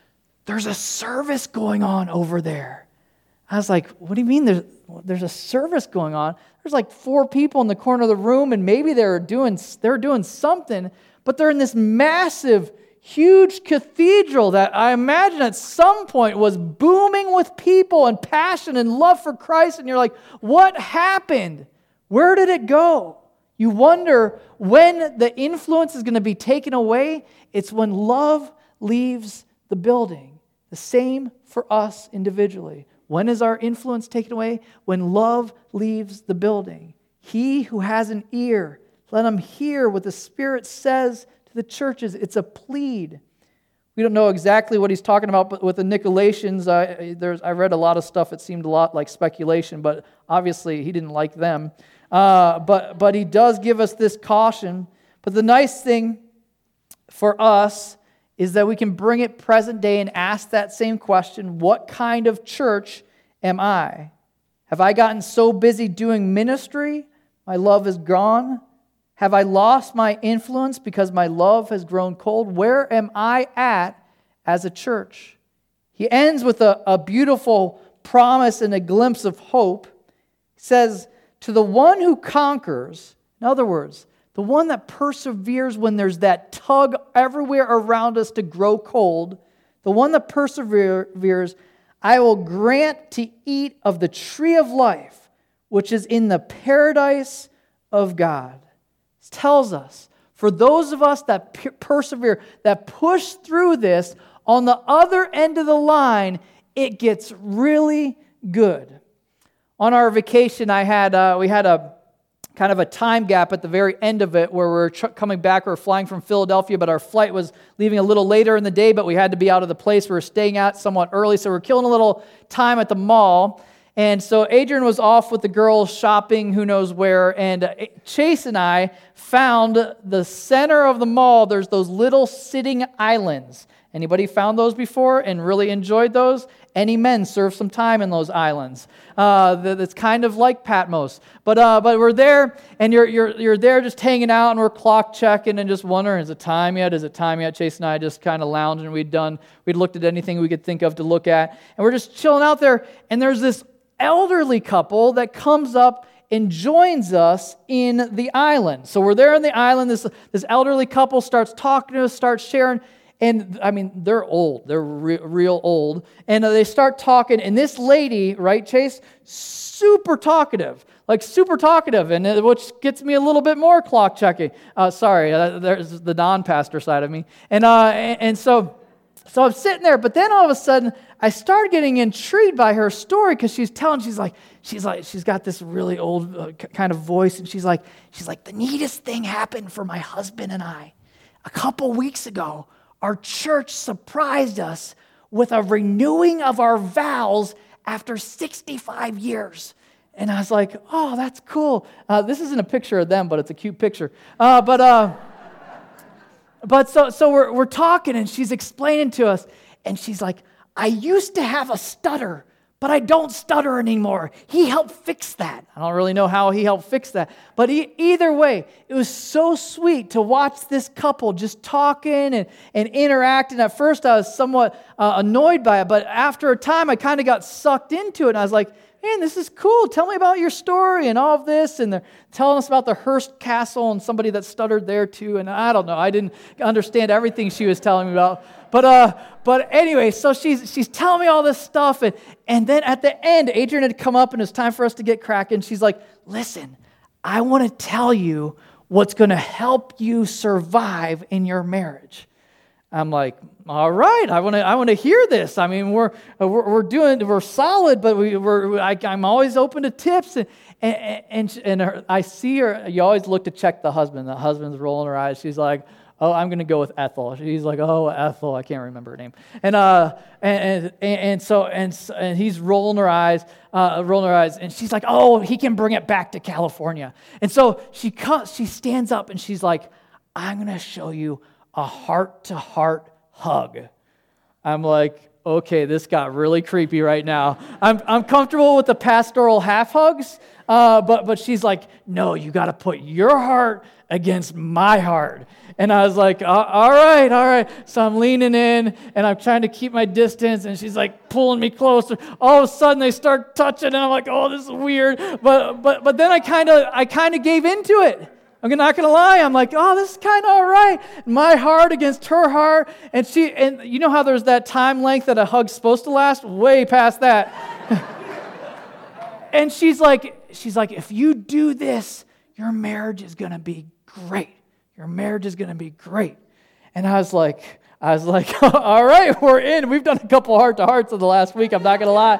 there's 0.44 0.66
a 0.66 0.74
service 0.74 1.48
going 1.48 1.82
on 1.82 2.08
over 2.08 2.40
there. 2.40 2.85
I 3.48 3.56
was 3.56 3.70
like, 3.70 3.88
what 3.98 4.14
do 4.14 4.20
you 4.20 4.26
mean 4.26 4.44
there's, 4.44 4.64
there's 5.04 5.22
a 5.22 5.28
service 5.28 5.86
going 5.86 6.14
on? 6.14 6.34
There's 6.62 6.72
like 6.72 6.90
four 6.90 7.28
people 7.28 7.60
in 7.60 7.68
the 7.68 7.76
corner 7.76 8.02
of 8.02 8.08
the 8.08 8.16
room, 8.16 8.52
and 8.52 8.64
maybe 8.64 8.92
they're 8.92 9.20
doing, 9.20 9.58
they're 9.80 9.98
doing 9.98 10.24
something, 10.24 10.90
but 11.24 11.36
they're 11.36 11.50
in 11.50 11.58
this 11.58 11.74
massive, 11.74 12.72
huge 13.00 13.62
cathedral 13.62 14.50
that 14.52 14.74
I 14.74 14.92
imagine 14.92 15.42
at 15.42 15.54
some 15.54 16.06
point 16.06 16.38
was 16.38 16.56
booming 16.56 17.32
with 17.34 17.56
people 17.56 18.06
and 18.06 18.20
passion 18.20 18.76
and 18.76 18.98
love 18.98 19.22
for 19.22 19.32
Christ. 19.32 19.78
And 19.78 19.86
you're 19.86 19.96
like, 19.96 20.16
what 20.40 20.76
happened? 20.76 21.66
Where 22.08 22.34
did 22.34 22.48
it 22.48 22.66
go? 22.66 23.18
You 23.56 23.70
wonder 23.70 24.40
when 24.58 25.18
the 25.18 25.34
influence 25.36 25.94
is 25.94 26.02
going 26.02 26.14
to 26.14 26.20
be 26.20 26.34
taken 26.34 26.74
away. 26.74 27.24
It's 27.52 27.72
when 27.72 27.92
love 27.92 28.50
leaves 28.80 29.44
the 29.68 29.76
building. 29.76 30.40
The 30.70 30.76
same 30.76 31.30
for 31.44 31.64
us 31.72 32.08
individually. 32.12 32.86
When 33.06 33.28
is 33.28 33.42
our 33.42 33.56
influence 33.58 34.08
taken 34.08 34.32
away? 34.32 34.60
When 34.84 35.12
love 35.12 35.52
leaves 35.72 36.22
the 36.22 36.34
building. 36.34 36.94
He 37.20 37.62
who 37.62 37.80
has 37.80 38.10
an 38.10 38.24
ear, 38.32 38.80
let 39.10 39.24
him 39.24 39.38
hear 39.38 39.88
what 39.88 40.02
the 40.02 40.12
Spirit 40.12 40.66
says 40.66 41.26
to 41.46 41.54
the 41.54 41.62
churches. 41.62 42.14
It's 42.14 42.36
a 42.36 42.42
plead. 42.42 43.20
We 43.94 44.02
don't 44.02 44.12
know 44.12 44.28
exactly 44.28 44.76
what 44.76 44.90
he's 44.90 45.00
talking 45.00 45.28
about, 45.28 45.48
but 45.48 45.62
with 45.62 45.76
the 45.76 45.82
Nicolaitans, 45.82 46.68
I, 46.68 47.16
I 47.42 47.52
read 47.52 47.72
a 47.72 47.76
lot 47.76 47.96
of 47.96 48.04
stuff. 48.04 48.32
It 48.32 48.40
seemed 48.40 48.64
a 48.64 48.68
lot 48.68 48.94
like 48.94 49.08
speculation, 49.08 49.80
but 49.80 50.04
obviously 50.28 50.84
he 50.84 50.92
didn't 50.92 51.10
like 51.10 51.34
them. 51.34 51.72
Uh, 52.12 52.58
but, 52.58 52.98
but 52.98 53.14
he 53.14 53.24
does 53.24 53.58
give 53.58 53.80
us 53.80 53.94
this 53.94 54.18
caution. 54.20 54.86
But 55.22 55.34
the 55.34 55.42
nice 55.42 55.82
thing 55.82 56.18
for 57.10 57.40
us 57.40 57.96
is 58.36 58.52
that 58.52 58.66
we 58.66 58.76
can 58.76 58.92
bring 58.92 59.20
it 59.20 59.38
present 59.38 59.80
day 59.80 60.00
and 60.00 60.14
ask 60.14 60.50
that 60.50 60.72
same 60.72 60.98
question 60.98 61.58
What 61.58 61.88
kind 61.88 62.26
of 62.26 62.44
church 62.44 63.02
am 63.42 63.60
I? 63.60 64.10
Have 64.66 64.80
I 64.80 64.92
gotten 64.92 65.22
so 65.22 65.52
busy 65.52 65.88
doing 65.88 66.34
ministry, 66.34 67.06
my 67.46 67.56
love 67.56 67.86
is 67.86 67.98
gone? 67.98 68.60
Have 69.14 69.32
I 69.32 69.42
lost 69.42 69.94
my 69.94 70.18
influence 70.20 70.78
because 70.78 71.10
my 71.10 71.26
love 71.26 71.70
has 71.70 71.84
grown 71.84 72.16
cold? 72.16 72.54
Where 72.54 72.92
am 72.92 73.10
I 73.14 73.48
at 73.56 74.02
as 74.44 74.64
a 74.64 74.70
church? 74.70 75.38
He 75.92 76.10
ends 76.10 76.44
with 76.44 76.60
a, 76.60 76.82
a 76.86 76.98
beautiful 76.98 77.80
promise 78.02 78.60
and 78.60 78.74
a 78.74 78.80
glimpse 78.80 79.24
of 79.24 79.38
hope. 79.38 79.86
He 80.54 80.60
says, 80.60 81.08
To 81.40 81.52
the 81.52 81.62
one 81.62 82.02
who 82.02 82.16
conquers, 82.16 83.14
in 83.40 83.46
other 83.46 83.64
words, 83.64 84.06
the 84.36 84.42
one 84.42 84.68
that 84.68 84.86
perseveres 84.86 85.78
when 85.78 85.96
there's 85.96 86.18
that 86.18 86.52
tug 86.52 86.94
everywhere 87.14 87.64
around 87.64 88.18
us 88.18 88.30
to 88.32 88.42
grow 88.42 88.76
cold, 88.76 89.38
the 89.82 89.90
one 89.90 90.12
that 90.12 90.28
perseveres, 90.28 91.56
I 92.02 92.20
will 92.20 92.36
grant 92.36 93.10
to 93.12 93.30
eat 93.46 93.78
of 93.82 93.98
the 93.98 94.08
tree 94.08 94.56
of 94.56 94.68
life, 94.68 95.30
which 95.70 95.90
is 95.90 96.04
in 96.04 96.28
the 96.28 96.38
paradise 96.38 97.48
of 97.90 98.14
God. 98.14 98.60
It 99.22 99.30
tells 99.30 99.72
us, 99.72 100.10
for 100.34 100.50
those 100.50 100.92
of 100.92 101.02
us 101.02 101.22
that 101.22 101.80
persevere, 101.80 102.42
that 102.62 102.86
push 102.86 103.32
through 103.32 103.78
this, 103.78 104.14
on 104.46 104.66
the 104.66 104.76
other 104.86 105.30
end 105.32 105.56
of 105.56 105.64
the 105.64 105.72
line, 105.72 106.40
it 106.74 106.98
gets 106.98 107.32
really 107.40 108.18
good. 108.50 109.00
On 109.80 109.94
our 109.94 110.10
vacation, 110.10 110.68
I 110.68 110.82
had 110.82 111.14
uh, 111.14 111.38
we 111.40 111.48
had 111.48 111.64
a 111.64 111.95
kind 112.56 112.72
of 112.72 112.78
a 112.78 112.86
time 112.86 113.26
gap 113.26 113.52
at 113.52 113.60
the 113.60 113.68
very 113.68 113.94
end 114.00 114.22
of 114.22 114.34
it 114.34 114.52
where 114.52 114.68
we're 114.68 114.90
tr- 114.90 115.08
coming 115.08 115.40
back. 115.40 115.66
We 115.66 115.72
are 115.72 115.76
flying 115.76 116.06
from 116.06 116.22
Philadelphia, 116.22 116.78
but 116.78 116.88
our 116.88 116.98
flight 116.98 117.32
was 117.32 117.52
leaving 117.78 117.98
a 117.98 118.02
little 118.02 118.26
later 118.26 118.56
in 118.56 118.64
the 118.64 118.70
day, 118.70 118.92
but 118.92 119.04
we 119.04 119.14
had 119.14 119.30
to 119.30 119.36
be 119.36 119.50
out 119.50 119.62
of 119.62 119.68
the 119.68 119.74
place 119.74 120.08
we 120.08 120.14
were 120.14 120.22
staying 120.22 120.56
at 120.56 120.76
somewhat 120.76 121.10
early. 121.12 121.36
So 121.36 121.50
we 121.50 121.56
we're 121.56 121.60
killing 121.60 121.84
a 121.84 121.88
little 121.88 122.24
time 122.48 122.78
at 122.78 122.88
the 122.88 122.94
mall. 122.94 123.62
And 123.94 124.22
so 124.22 124.46
Adrian 124.50 124.84
was 124.84 124.98
off 124.98 125.30
with 125.30 125.42
the 125.42 125.48
girls 125.48 125.92
shopping, 125.92 126.54
who 126.54 126.64
knows 126.64 126.92
where. 126.92 127.38
And 127.38 127.64
uh, 127.64 127.74
Chase 128.04 128.46
and 128.46 128.56
I 128.56 128.90
found 129.14 129.94
the 130.02 130.24
center 130.24 130.86
of 130.86 130.98
the 130.98 131.06
mall. 131.06 131.46
There's 131.46 131.68
those 131.68 131.88
little 131.88 132.26
sitting 132.26 132.84
islands. 132.98 133.66
Anybody 133.94 134.26
found 134.26 134.58
those 134.58 134.74
before 134.74 135.20
and 135.20 135.44
really 135.44 135.70
enjoyed 135.70 136.12
those? 136.12 136.46
Any 136.76 136.98
men 136.98 137.24
serve 137.24 137.54
some 137.54 137.70
time 137.70 138.02
in 138.02 138.10
those 138.10 138.28
islands. 138.28 138.86
Uh, 139.16 139.56
that's 139.56 139.94
kind 139.94 140.26
of 140.26 140.36
like 140.36 140.62
Patmos. 140.62 141.20
But, 141.42 141.56
uh, 141.56 141.80
but 141.80 141.98
we're 141.98 142.12
there, 142.12 142.58
and 142.78 142.92
you're, 142.92 143.06
you're, 143.06 143.30
you're 143.30 143.56
there 143.56 143.80
just 143.80 143.98
hanging 143.98 144.30
out, 144.30 144.50
and 144.50 144.60
we're 144.60 144.68
clock 144.68 145.14
checking 145.14 145.58
and 145.58 145.68
just 145.70 145.84
wondering, 145.84 146.20
is 146.20 146.28
it 146.28 146.38
time 146.38 146.76
yet? 146.76 146.92
Is 146.92 147.02
it 147.02 147.14
time 147.14 147.40
yet? 147.40 147.54
Chase 147.54 147.78
and 147.78 147.86
I 147.86 147.96
just 147.96 148.20
kind 148.20 148.42
of 148.42 148.48
lounging. 148.48 148.92
We'd 148.92 149.10
done, 149.10 149.38
we'd 149.64 149.76
looked 149.76 149.96
at 149.96 150.04
anything 150.04 150.38
we 150.38 150.50
could 150.50 150.62
think 150.62 150.82
of 150.82 150.96
to 150.96 151.02
look 151.02 151.26
at. 151.26 151.58
And 151.76 151.82
we're 151.82 151.92
just 151.92 152.14
chilling 152.14 152.42
out 152.42 152.60
there, 152.60 152.86
and 153.08 153.22
there's 153.22 153.40
this 153.40 153.64
elderly 153.98 154.60
couple 154.60 155.14
that 155.14 155.32
comes 155.32 155.74
up 155.74 156.06
and 156.30 156.50
joins 156.50 157.14
us 157.14 157.56
in 157.68 158.14
the 158.14 158.30
island. 158.34 158.86
So 158.86 159.00
we're 159.00 159.14
there 159.14 159.34
in 159.34 159.40
the 159.40 159.56
island. 159.56 159.90
This, 159.90 160.06
this 160.30 160.44
elderly 160.48 160.84
couple 160.84 161.22
starts 161.22 161.54
talking 161.56 161.94
to 161.94 162.04
us, 162.04 162.12
starts 162.12 162.44
sharing. 162.44 162.82
And 163.20 163.58
I 163.62 163.70
mean, 163.70 163.92
they're 163.94 164.24
old. 164.24 164.68
They're 164.68 164.82
re- 164.82 165.18
real 165.22 165.60
old. 165.62 166.06
And 166.28 166.44
they 166.44 166.64
start 166.64 166.98
talking. 166.98 167.40
And 167.40 167.56
this 167.56 167.78
lady, 167.78 168.34
right, 168.34 168.66
Chase, 168.66 169.00
super 169.24 170.16
talkative, 170.16 170.84
like 171.08 171.22
super 171.22 171.56
talkative, 171.56 172.10
and 172.10 172.26
it, 172.26 172.44
which 172.44 172.72
gets 172.82 173.02
me 173.02 173.14
a 173.14 173.20
little 173.20 173.42
bit 173.42 173.56
more 173.56 173.80
clock 173.80 174.16
checking. 174.16 174.50
Uh, 174.76 174.90
sorry, 174.90 175.32
uh, 175.32 175.58
there's 175.58 176.00
the 176.00 176.14
non 176.14 176.42
pastor 176.42 176.80
side 176.80 177.02
of 177.02 177.10
me. 177.10 177.24
And, 177.50 177.64
uh, 177.64 177.86
and, 177.86 178.20
and 178.20 178.38
so, 178.38 178.76
so 179.28 179.44
I'm 179.44 179.52
sitting 179.52 179.82
there, 179.82 179.98
but 179.98 180.14
then 180.14 180.32
all 180.32 180.44
of 180.44 180.50
a 180.50 180.54
sudden, 180.54 180.92
I 181.20 181.30
started 181.30 181.70
getting 181.70 181.96
intrigued 181.96 182.56
by 182.56 182.74
her 182.74 182.90
story 182.90 183.34
because 183.34 183.52
she's 183.52 183.70
telling, 183.70 184.00
she's 184.00 184.18
like, 184.18 184.34
she's 184.62 184.84
like, 184.84 185.04
she's 185.04 185.24
got 185.24 185.44
this 185.44 185.62
really 185.62 185.98
old 185.98 186.36
uh, 186.36 186.52
kind 186.52 186.92
of 186.92 186.98
voice, 186.98 187.38
and 187.38 187.48
she's 187.48 187.64
like, 187.64 187.82
she's 188.10 188.28
like, 188.28 188.44
the 188.44 188.52
neatest 188.52 189.04
thing 189.04 189.24
happened 189.24 189.72
for 189.72 189.84
my 189.84 189.98
husband 189.98 190.52
and 190.52 190.62
I. 190.62 190.92
A 191.44 191.50
couple 191.50 191.92
weeks 191.92 192.26
ago, 192.26 192.66
our 193.02 193.16
church 193.16 193.70
surprised 193.70 194.58
us 194.58 194.94
with 195.30 195.52
a 195.52 195.62
renewing 195.62 196.42
of 196.42 196.60
our 196.60 196.78
vows 196.78 197.54
after 197.84 198.16
65 198.16 199.18
years. 199.18 199.74
And 200.14 200.30
I 200.30 200.38
was 200.38 200.50
like, 200.50 200.74
oh, 200.90 201.14
that's 201.14 201.40
cool. 201.40 201.86
Uh, 202.08 202.22
this 202.22 202.40
isn't 202.40 202.58
a 202.58 202.64
picture 202.64 203.00
of 203.00 203.08
them, 203.08 203.28
but 203.28 203.38
it's 203.38 203.50
a 203.50 203.54
cute 203.54 203.78
picture. 203.78 204.10
Uh, 204.40 204.62
but 204.62 204.80
uh, 204.80 205.14
but 206.64 206.88
so, 206.88 207.10
so 207.10 207.30
we're, 207.30 207.52
we're 207.52 207.66
talking, 207.66 208.16
and 208.16 208.28
she's 208.28 208.50
explaining 208.50 209.10
to 209.12 209.28
us, 209.28 209.46
and 209.84 209.98
she's 209.98 210.20
like, 210.20 210.38
I 210.76 210.86
used 210.86 211.36
to 211.36 211.42
have 211.42 211.70
a 211.70 211.78
stutter, 211.78 212.44
but 212.78 212.90
I 212.90 213.00
don't 213.00 213.32
stutter 213.32 213.78
anymore. 213.78 214.30
He 214.46 214.68
helped 214.68 214.90
fix 214.90 215.34
that. 215.34 215.66
I 215.74 215.80
don't 215.80 215.94
really 215.94 216.12
know 216.12 216.28
how 216.28 216.50
he 216.50 216.62
helped 216.62 216.84
fix 216.84 217.12
that. 217.12 217.30
But 217.56 217.70
e- 217.70 217.92
either 217.96 218.32
way, 218.32 218.66
it 218.88 218.94
was 218.94 219.08
so 219.08 219.54
sweet 219.54 220.10
to 220.10 220.20
watch 220.20 220.68
this 220.68 220.90
couple 220.90 221.32
just 221.32 221.62
talking 221.62 222.34
and, 222.34 222.46
and 222.74 222.88
interacting. 222.88 223.60
At 223.60 223.78
first, 223.78 224.04
I 224.04 224.16
was 224.16 224.34
somewhat 224.34 224.74
uh, 224.98 225.14
annoyed 225.16 225.64
by 225.64 225.80
it, 225.80 225.88
but 225.88 226.06
after 226.06 226.50
a 226.50 226.56
time, 226.56 226.90
I 226.90 226.96
kind 226.96 227.18
of 227.18 227.24
got 227.24 227.44
sucked 227.44 227.92
into 227.92 228.26
it. 228.26 228.30
And 228.30 228.38
I 228.38 228.42
was 228.42 228.52
like, 228.52 228.68
man, 229.02 229.20
this 229.20 229.36
is 229.36 229.48
cool. 229.48 229.88
Tell 229.88 230.06
me 230.06 230.16
about 230.16 230.38
your 230.38 230.50
story 230.50 231.08
and 231.08 231.18
all 231.18 231.34
of 231.34 231.46
this. 231.46 231.80
And 231.80 231.92
they're 231.92 232.02
telling 232.32 232.58
us 232.58 232.66
about 232.66 232.86
the 232.86 232.94
Hearst 232.94 233.38
Castle 233.38 233.92
and 233.92 234.02
somebody 234.02 234.30
that 234.30 234.44
stuttered 234.44 234.86
there 234.86 235.06
too. 235.06 235.38
And 235.38 235.48
I 235.48 235.72
don't 235.72 235.86
know, 235.86 235.96
I 235.96 236.10
didn't 236.10 236.34
understand 236.60 237.10
everything 237.10 237.50
she 237.50 237.66
was 237.66 237.80
telling 237.80 238.08
me 238.08 238.12
about. 238.12 238.44
But, 238.70 238.84
uh, 238.84 239.16
but 239.44 239.68
anyway, 239.70 240.10
so 240.10 240.32
she's, 240.32 240.70
she's 240.72 240.88
telling 240.88 241.20
me 241.20 241.26
all 241.28 241.42
this 241.42 241.58
stuff. 241.58 242.02
And, 242.02 242.14
and 242.48 242.66
then 242.66 242.82
at 242.82 243.02
the 243.02 243.16
end, 243.24 243.50
Adrian 243.54 243.82
had 243.82 243.96
come 243.96 244.16
up 244.16 244.32
and 244.32 244.42
it's 244.42 244.52
time 244.52 244.72
for 244.72 244.84
us 244.84 244.94
to 244.94 245.02
get 245.02 245.20
cracking. 245.20 245.60
She's 245.60 245.82
like, 245.82 246.00
listen, 246.24 246.76
I 247.22 247.40
want 247.42 247.68
to 247.68 247.86
tell 247.86 248.12
you 248.12 248.56
what's 248.88 249.14
going 249.14 249.30
to 249.30 249.36
help 249.36 250.00
you 250.00 250.26
survive 250.26 251.24
in 251.30 251.46
your 251.46 251.62
marriage. 251.62 252.28
I'm 252.92 253.10
like, 253.10 253.36
all 253.68 253.90
right, 253.90 254.26
I 254.30 254.40
want 254.40 254.54
to, 254.54 254.64
I 254.64 254.76
want 254.76 254.88
to 254.88 254.94
hear 254.94 255.26
this. 255.28 255.58
I 255.58 255.66
mean, 255.66 255.90
we're, 255.90 256.12
we're, 256.38 256.68
we're 256.70 256.82
doing, 256.82 257.18
we're 257.26 257.40
solid, 257.40 258.00
but 258.00 258.16
we, 258.16 258.36
we're, 258.36 258.78
I, 258.78 258.96
am 259.02 259.24
always 259.24 259.56
open 259.56 259.82
to 259.82 259.90
tips. 259.90 260.36
And, 260.36 260.46
and, 260.80 261.24
and, 261.28 261.62
and 261.64 261.80
her, 261.80 262.04
I 262.08 262.20
see 262.20 262.58
her, 262.58 262.86
you 262.88 263.02
always 263.02 263.26
look 263.26 263.44
to 263.44 263.50
check 263.50 263.82
the 263.82 263.90
husband. 263.90 264.28
The 264.28 264.36
husband's 264.36 264.78
rolling 264.78 265.08
her 265.08 265.16
eyes. 265.16 265.40
She's 265.40 265.58
like, 265.58 265.84
oh, 266.20 266.32
I'm 266.32 266.48
going 266.48 266.60
to 266.60 266.64
go 266.64 266.78
with 266.78 266.92
Ethel. 266.96 267.34
She's 267.36 267.64
like, 267.64 267.78
oh, 267.80 268.08
Ethel, 268.08 268.54
I 268.54 268.62
can't 268.62 268.82
remember 268.82 269.10
her 269.10 269.16
name. 269.16 269.32
And, 269.62 269.74
uh, 269.74 270.16
and, 270.40 270.92
and, 271.00 271.20
and 271.20 271.42
so, 271.42 271.66
and, 271.66 271.98
and 272.16 272.38
he's 272.38 272.60
rolling 272.60 272.98
her 272.98 273.08
eyes, 273.08 273.44
uh, 273.72 274.02
rolling 274.04 274.28
her 274.28 274.34
eyes, 274.34 274.58
and 274.58 274.72
she's 274.72 274.92
like, 274.92 275.04
oh, 275.06 275.40
he 275.40 275.58
can 275.58 275.74
bring 275.74 275.92
it 275.92 276.06
back 276.06 276.32
to 276.32 276.40
California. 276.40 277.12
And 277.40 277.50
so 277.50 277.80
she, 277.90 278.10
comes, 278.10 278.54
she 278.54 278.66
stands 278.66 279.12
up 279.12 279.28
and 279.28 279.40
she's 279.40 279.62
like, 279.62 279.90
I'm 280.34 280.58
going 280.58 280.72
to 280.72 280.78
show 280.78 281.10
you 281.10 281.40
a 281.76 281.84
heart 281.84 282.44
to 282.44 282.56
heart 282.56 283.12
hug. 283.30 283.78
I'm 284.64 284.82
like, 284.82 285.30
okay, 285.44 285.84
this 285.84 286.06
got 286.06 286.34
really 286.34 286.62
creepy 286.62 287.02
right 287.02 287.24
now. 287.24 287.58
I'm, 287.80 288.02
I'm 288.06 288.24
comfortable 288.24 288.76
with 288.76 288.86
the 288.86 288.94
pastoral 288.94 289.60
half 289.60 289.92
hugs, 289.92 290.40
uh, 290.68 291.02
but, 291.02 291.26
but 291.26 291.38
she's 291.38 291.62
like, 291.62 291.84
no, 292.06 292.34
you 292.34 292.50
got 292.50 292.66
to 292.66 292.72
put 292.72 293.00
your 293.00 293.38
heart 293.38 293.84
against 294.10 294.54
my 294.54 294.98
heart. 294.98 295.46
And 295.78 295.92
I 295.92 296.06
was 296.06 296.16
like, 296.16 296.42
all 296.42 296.90
right, 296.90 297.30
all 297.30 297.46
right. 297.46 297.68
So 297.84 298.04
I'm 298.04 298.16
leaning 298.16 298.54
in 298.54 298.96
and 299.14 299.26
I'm 299.26 299.36
trying 299.36 299.62
to 299.62 299.68
keep 299.68 299.92
my 299.92 300.06
distance, 300.06 300.64
and 300.64 300.78
she's 300.78 300.96
like 300.96 301.28
pulling 301.28 301.60
me 301.60 301.68
closer. 301.68 302.16
All 302.40 302.62
of 302.62 302.64
a 302.64 302.72
sudden, 302.72 302.98
they 302.98 303.10
start 303.10 303.54
touching, 303.54 303.88
and 303.88 303.96
I'm 303.96 304.08
like, 304.08 304.26
oh, 304.26 304.48
this 304.48 304.62
is 304.62 304.70
weird. 304.70 305.18
But 305.42 305.82
but 305.82 306.02
but 306.02 306.16
then 306.16 306.32
I 306.32 306.40
kind 306.40 306.70
of 306.70 306.86
I 306.94 307.04
kind 307.04 307.34
of 307.34 307.42
gave 307.42 307.66
into 307.66 307.92
it. 308.00 308.32
I'm 308.72 308.78
not 308.78 308.96
gonna 308.96 309.08
lie. 309.08 309.38
I'm 309.40 309.52
like, 309.52 309.72
oh, 309.74 309.94
this 309.94 310.12
is 310.12 310.16
kind 310.16 310.44
of 310.44 310.50
all 310.50 310.64
right. 310.66 311.00
My 311.26 311.56
heart 311.56 311.92
against 311.92 312.26
her 312.26 312.48
heart, 312.48 312.88
and 313.12 313.26
she 313.26 313.52
and 313.52 313.82
you 313.82 313.98
know 313.98 314.10
how 314.10 314.22
there's 314.22 314.44
that 314.44 314.66
time 314.66 315.02
length 315.02 315.26
that 315.26 315.38
a 315.38 315.44
hug's 315.44 315.72
supposed 315.72 316.04
to 316.04 316.10
last? 316.10 316.44
Way 316.44 316.84
past 316.84 317.20
that. 317.20 317.52
and 319.52 319.72
she's 319.72 320.00
like, 320.00 320.48
she's 320.52 320.76
like, 320.76 320.92
if 320.92 321.12
you 321.12 321.34
do 321.34 321.74
this, 321.74 322.24
your 322.56 322.72
marriage 322.72 323.22
is 323.22 323.34
gonna 323.34 323.58
be 323.58 323.86
great. 324.04 324.50
Your 324.96 325.06
marriage 325.06 325.46
is 325.46 325.54
to 325.56 325.74
be 325.74 325.90
great. 325.90 326.36
And 326.94 327.06
I 327.06 327.18
was 327.18 327.32
like, 327.32 327.80
I 328.00 328.12
was 328.12 328.24
like, 328.24 328.62
all 328.62 329.04
right, 329.04 329.40
we're 329.40 329.58
in. 329.58 329.88
We've 329.88 330.04
done 330.04 330.18
a 330.22 330.28
couple 330.28 330.58
heart 330.58 330.76
to 330.76 330.86
hearts 330.86 331.12
in 331.12 331.18
the 331.18 331.26
last 331.26 331.54
week. 331.54 331.72
I'm 331.72 331.82
not 331.82 331.98
going 331.98 332.08
to 332.08 332.12
lie. 332.12 332.36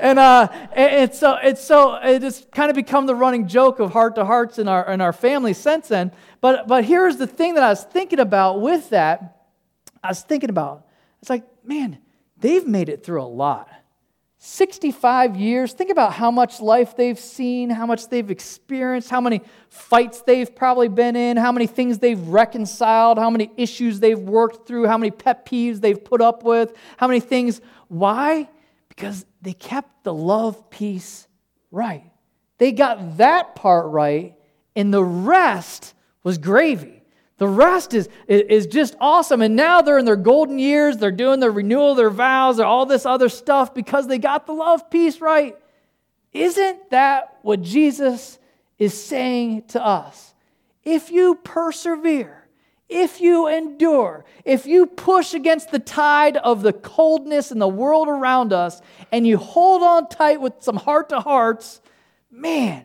And, 0.00 0.18
uh, 0.18 0.48
and, 0.72 1.14
so 1.14 1.36
it's 1.42 1.62
so 1.64 1.94
it 1.94 2.22
has 2.22 2.46
kind 2.52 2.70
of 2.70 2.76
become 2.76 3.06
the 3.06 3.14
running 3.14 3.46
joke 3.46 3.78
of 3.78 3.92
heart 3.92 4.16
to 4.16 4.24
hearts 4.24 4.58
in 4.58 4.68
our 4.68 4.92
in 4.92 5.00
our 5.00 5.12
family 5.12 5.52
since 5.52 5.88
then. 5.88 6.12
But 6.40 6.66
but 6.66 6.84
here's 6.84 7.16
the 7.16 7.26
thing 7.26 7.54
that 7.54 7.62
I 7.62 7.70
was 7.70 7.84
thinking 7.84 8.18
about 8.18 8.60
with 8.60 8.90
that. 8.90 9.46
I 10.02 10.08
was 10.08 10.22
thinking 10.22 10.50
about. 10.50 10.86
It's 11.20 11.30
like, 11.30 11.44
man, 11.64 11.98
they've 12.38 12.66
made 12.66 12.88
it 12.88 13.04
through 13.04 13.22
a 13.22 13.24
lot. 13.24 13.68
65 14.38 15.36
years. 15.36 15.72
Think 15.72 15.90
about 15.90 16.12
how 16.12 16.30
much 16.30 16.60
life 16.60 16.96
they've 16.96 17.18
seen, 17.18 17.70
how 17.70 17.86
much 17.86 18.08
they've 18.08 18.30
experienced, 18.30 19.08
how 19.08 19.20
many 19.20 19.40
fights 19.70 20.22
they've 20.22 20.54
probably 20.54 20.88
been 20.88 21.16
in, 21.16 21.36
how 21.36 21.52
many 21.52 21.66
things 21.66 21.98
they've 21.98 22.20
reconciled, 22.28 23.18
how 23.18 23.30
many 23.30 23.50
issues 23.56 23.98
they've 24.00 24.18
worked 24.18 24.66
through, 24.66 24.86
how 24.86 24.98
many 24.98 25.10
pet 25.10 25.46
peeves 25.46 25.80
they've 25.80 26.02
put 26.04 26.20
up 26.20 26.42
with, 26.42 26.74
how 26.98 27.06
many 27.06 27.20
things. 27.20 27.60
Why? 27.88 28.48
Because 28.88 29.24
they 29.40 29.54
kept 29.54 30.04
the 30.04 30.12
love 30.12 30.68
piece 30.70 31.26
right. 31.70 32.10
They 32.58 32.72
got 32.72 33.18
that 33.18 33.54
part 33.54 33.86
right, 33.90 34.34
and 34.74 34.92
the 34.92 35.04
rest 35.04 35.94
was 36.22 36.38
gravy. 36.38 36.95
The 37.38 37.48
rest 37.48 37.92
is, 37.92 38.08
is 38.28 38.66
just 38.66 38.96
awesome. 38.98 39.42
And 39.42 39.56
now 39.56 39.82
they're 39.82 39.98
in 39.98 40.06
their 40.06 40.16
golden 40.16 40.58
years. 40.58 40.96
They're 40.96 41.10
doing 41.10 41.40
their 41.40 41.50
renewal 41.50 41.94
their 41.94 42.10
vows 42.10 42.58
all 42.58 42.86
this 42.86 43.04
other 43.04 43.28
stuff 43.28 43.74
because 43.74 44.06
they 44.06 44.18
got 44.18 44.46
the 44.46 44.52
love 44.52 44.90
piece 44.90 45.20
right. 45.20 45.56
Isn't 46.32 46.90
that 46.90 47.38
what 47.42 47.62
Jesus 47.62 48.38
is 48.78 48.98
saying 48.98 49.64
to 49.68 49.84
us? 49.84 50.34
If 50.82 51.10
you 51.10 51.34
persevere, 51.34 52.46
if 52.88 53.20
you 53.20 53.48
endure, 53.48 54.24
if 54.44 54.66
you 54.66 54.86
push 54.86 55.34
against 55.34 55.70
the 55.70 55.78
tide 55.78 56.36
of 56.36 56.62
the 56.62 56.72
coldness 56.72 57.50
in 57.50 57.58
the 57.58 57.68
world 57.68 58.08
around 58.08 58.52
us 58.52 58.80
and 59.10 59.26
you 59.26 59.36
hold 59.36 59.82
on 59.82 60.08
tight 60.08 60.40
with 60.40 60.54
some 60.60 60.76
heart 60.76 61.08
to 61.08 61.20
hearts, 61.20 61.80
man, 62.30 62.84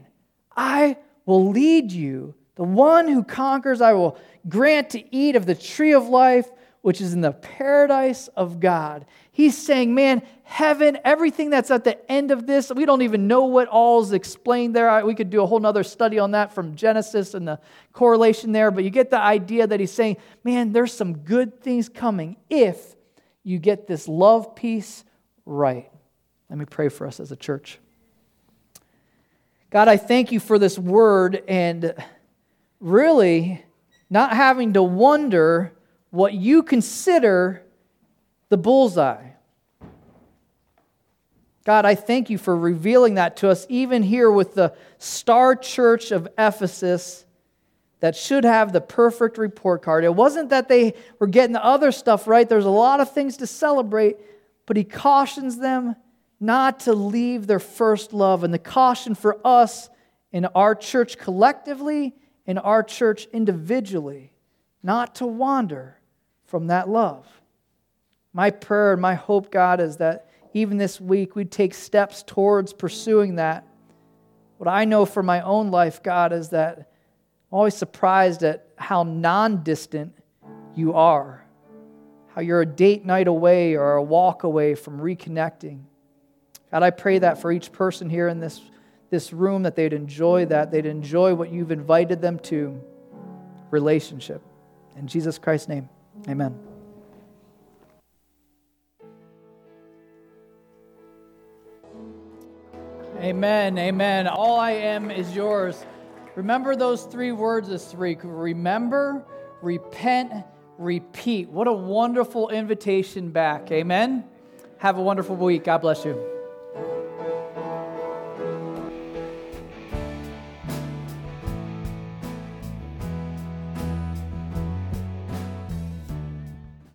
I 0.56 0.98
will 1.26 1.50
lead 1.52 1.92
you. 1.92 2.34
The 2.62 2.68
one 2.68 3.08
who 3.08 3.24
conquers, 3.24 3.82
I 3.82 3.94
will 3.94 4.20
grant 4.48 4.92
to 4.92 5.04
eat 5.16 5.36
of 5.36 5.48
the 5.48 5.56
tree 5.56 5.94
of 5.94 6.10
life, 6.10 6.48
which 6.84 7.02
is 7.02 7.12
in 7.12 7.22
the 7.22 7.32
paradise 7.32 8.28
of 8.28 8.60
God. 8.60 9.08
He's 9.32 9.58
saying, 9.58 9.96
man, 9.96 10.22
heaven, 10.44 11.00
everything 11.04 11.50
that's 11.50 11.72
at 11.72 11.84
the 11.86 11.98
end 12.12 12.30
of 12.30 12.46
this, 12.46 12.72
we 12.72 12.86
don't 12.86 13.02
even 13.02 13.26
know 13.26 13.46
what 13.46 13.68
all 13.68 14.04
is 14.04 14.14
explained 14.14 14.76
there. 14.76 15.04
We 15.04 15.16
could 15.16 15.32
do 15.32 15.42
a 15.42 15.48
whole 15.48 15.60
nother 15.60 15.82
study 15.84 16.20
on 16.20 16.30
that 16.32 16.54
from 16.54 16.76
Genesis 16.76 17.34
and 17.34 17.48
the 17.48 17.60
correlation 17.94 18.52
there, 18.52 18.70
but 18.70 18.84
you 18.84 18.92
get 18.92 19.10
the 19.10 19.18
idea 19.18 19.66
that 19.66 19.80
he's 19.80 19.92
saying, 19.92 20.18
man, 20.44 20.72
there's 20.72 20.94
some 20.94 21.18
good 21.18 21.62
things 21.62 21.90
coming 21.90 22.38
if 22.48 22.96
you 23.44 23.58
get 23.58 23.88
this 23.88 24.08
love 24.08 24.54
piece 24.54 25.04
right. 25.48 25.90
Let 26.48 26.60
me 26.60 26.66
pray 26.66 26.90
for 26.90 27.08
us 27.08 27.20
as 27.20 27.32
a 27.32 27.36
church. 27.36 27.80
God, 29.72 29.88
I 29.88 29.98
thank 29.98 30.32
you 30.32 30.40
for 30.40 30.60
this 30.60 30.78
word 30.78 31.42
and 31.48 31.96
really 32.82 33.64
not 34.10 34.36
having 34.36 34.74
to 34.74 34.84
wonder 34.84 35.72
what 36.10 36.34
you 36.34 36.64
consider 36.64 37.64
the 38.50 38.58
bullseye. 38.58 39.30
God, 41.64 41.86
I 41.86 41.96
thank 41.96 42.30
you 42.30 42.38
for 42.38 42.58
revealing 42.58 43.14
that 43.16 43.38
to 43.38 43.50
us, 43.50 43.66
even 43.70 44.02
here 44.04 44.30
with 44.32 44.56
the 44.56 44.76
star 44.98 45.56
church 45.56 46.12
of 46.12 46.28
Ephesus 46.38 47.24
that 48.00 48.16
should 48.16 48.44
have 48.44 48.74
the 48.74 48.82
perfect 48.82 49.38
report 49.38 49.84
card. 49.84 50.04
It 50.04 50.16
wasn't 50.16 50.50
that 50.50 50.68
they 50.68 50.96
were 51.20 51.28
getting 51.28 51.54
the 51.54 51.64
other 51.64 51.92
stuff 51.92 52.28
right, 52.28 52.50
there's 52.50 52.66
a 52.66 52.70
lot 52.70 53.00
of 53.00 53.14
things 53.14 53.38
to 53.38 53.48
celebrate, 53.48 54.18
but 54.66 54.76
he 54.76 54.84
cautions 54.84 55.58
them 55.58 55.96
not 56.40 56.80
to 56.82 56.94
leave 56.94 57.46
their 57.46 57.60
first 57.60 58.12
love. 58.12 58.44
And 58.44 58.52
the 58.52 58.60
caution 58.60 59.14
for 59.14 59.40
us 59.46 59.90
in 60.32 60.46
our 60.48 60.74
church 60.74 61.20
collectively 61.20 62.16
in 62.52 62.58
our 62.58 62.84
church 62.84 63.28
individually 63.32 64.34
not 64.84 65.16
to 65.16 65.26
wander 65.26 65.98
from 66.46 66.68
that 66.68 66.90
love. 66.90 67.26
My 68.34 68.50
prayer 68.50 68.92
and 68.92 69.02
my 69.02 69.16
hope, 69.16 69.52
God, 69.52 69.80
is 69.80 69.98
that 69.98 70.30
even 70.54 70.78
this 70.78 71.00
week 71.00 71.34
we'd 71.34 71.50
take 71.50 71.74
steps 71.74 72.24
towards 72.24 72.74
pursuing 72.74 73.36
that. 73.36 73.66
What 74.58 74.68
I 74.68 74.84
know 74.84 75.06
for 75.06 75.24
my 75.24 75.40
own 75.42 75.72
life, 75.72 76.04
God, 76.04 76.34
is 76.34 76.50
that 76.50 76.78
I'm 76.78 77.58
always 77.58 77.76
surprised 77.76 78.44
at 78.44 78.68
how 78.76 79.04
non 79.04 79.64
distant 79.64 80.14
you 80.76 80.94
are, 80.94 81.46
how 82.36 82.42
you're 82.42 82.62
a 82.62 82.66
date 82.66 83.06
night 83.06 83.28
away 83.30 83.76
or 83.76 83.94
a 83.96 84.04
walk 84.04 84.44
away 84.44 84.76
from 84.76 85.00
reconnecting. 85.00 85.84
God, 86.70 86.84
I 86.84 86.90
pray 86.90 87.20
that 87.20 87.42
for 87.42 87.50
each 87.50 87.72
person 87.72 88.10
here 88.10 88.28
in 88.28 88.42
this 88.42 88.60
this 89.12 89.32
room, 89.32 89.64
that 89.64 89.76
they'd 89.76 89.94
enjoy 89.94 90.46
that. 90.48 90.72
They'd 90.72 90.88
enjoy 90.88 91.36
what 91.36 91.52
you've 91.52 91.72
invited 91.72 92.22
them 92.22 92.40
to 92.40 92.82
relationship. 93.70 94.42
In 94.98 95.08
Jesus 95.08 95.38
Christ's 95.38 95.68
name, 95.68 95.90
amen. 96.28 96.58
Amen. 103.20 103.78
Amen. 103.78 104.28
All 104.28 104.60
I 104.60 104.72
am 104.72 105.12
is 105.12 105.36
yours. 105.36 105.86
Remember 106.36 106.76
those 106.76 107.04
three 107.04 107.32
words 107.32 107.70
this 107.70 107.94
week 107.94 108.20
remember, 108.24 109.24
repent, 109.62 110.34
repeat. 110.80 111.48
What 111.50 111.68
a 111.68 111.74
wonderful 111.74 112.50
invitation 112.50 113.30
back. 113.30 113.72
Amen. 113.72 114.24
Have 114.80 114.98
a 114.98 115.02
wonderful 115.04 115.36
week. 115.36 115.66
God 115.66 115.80
bless 115.80 116.04
you. 116.04 116.31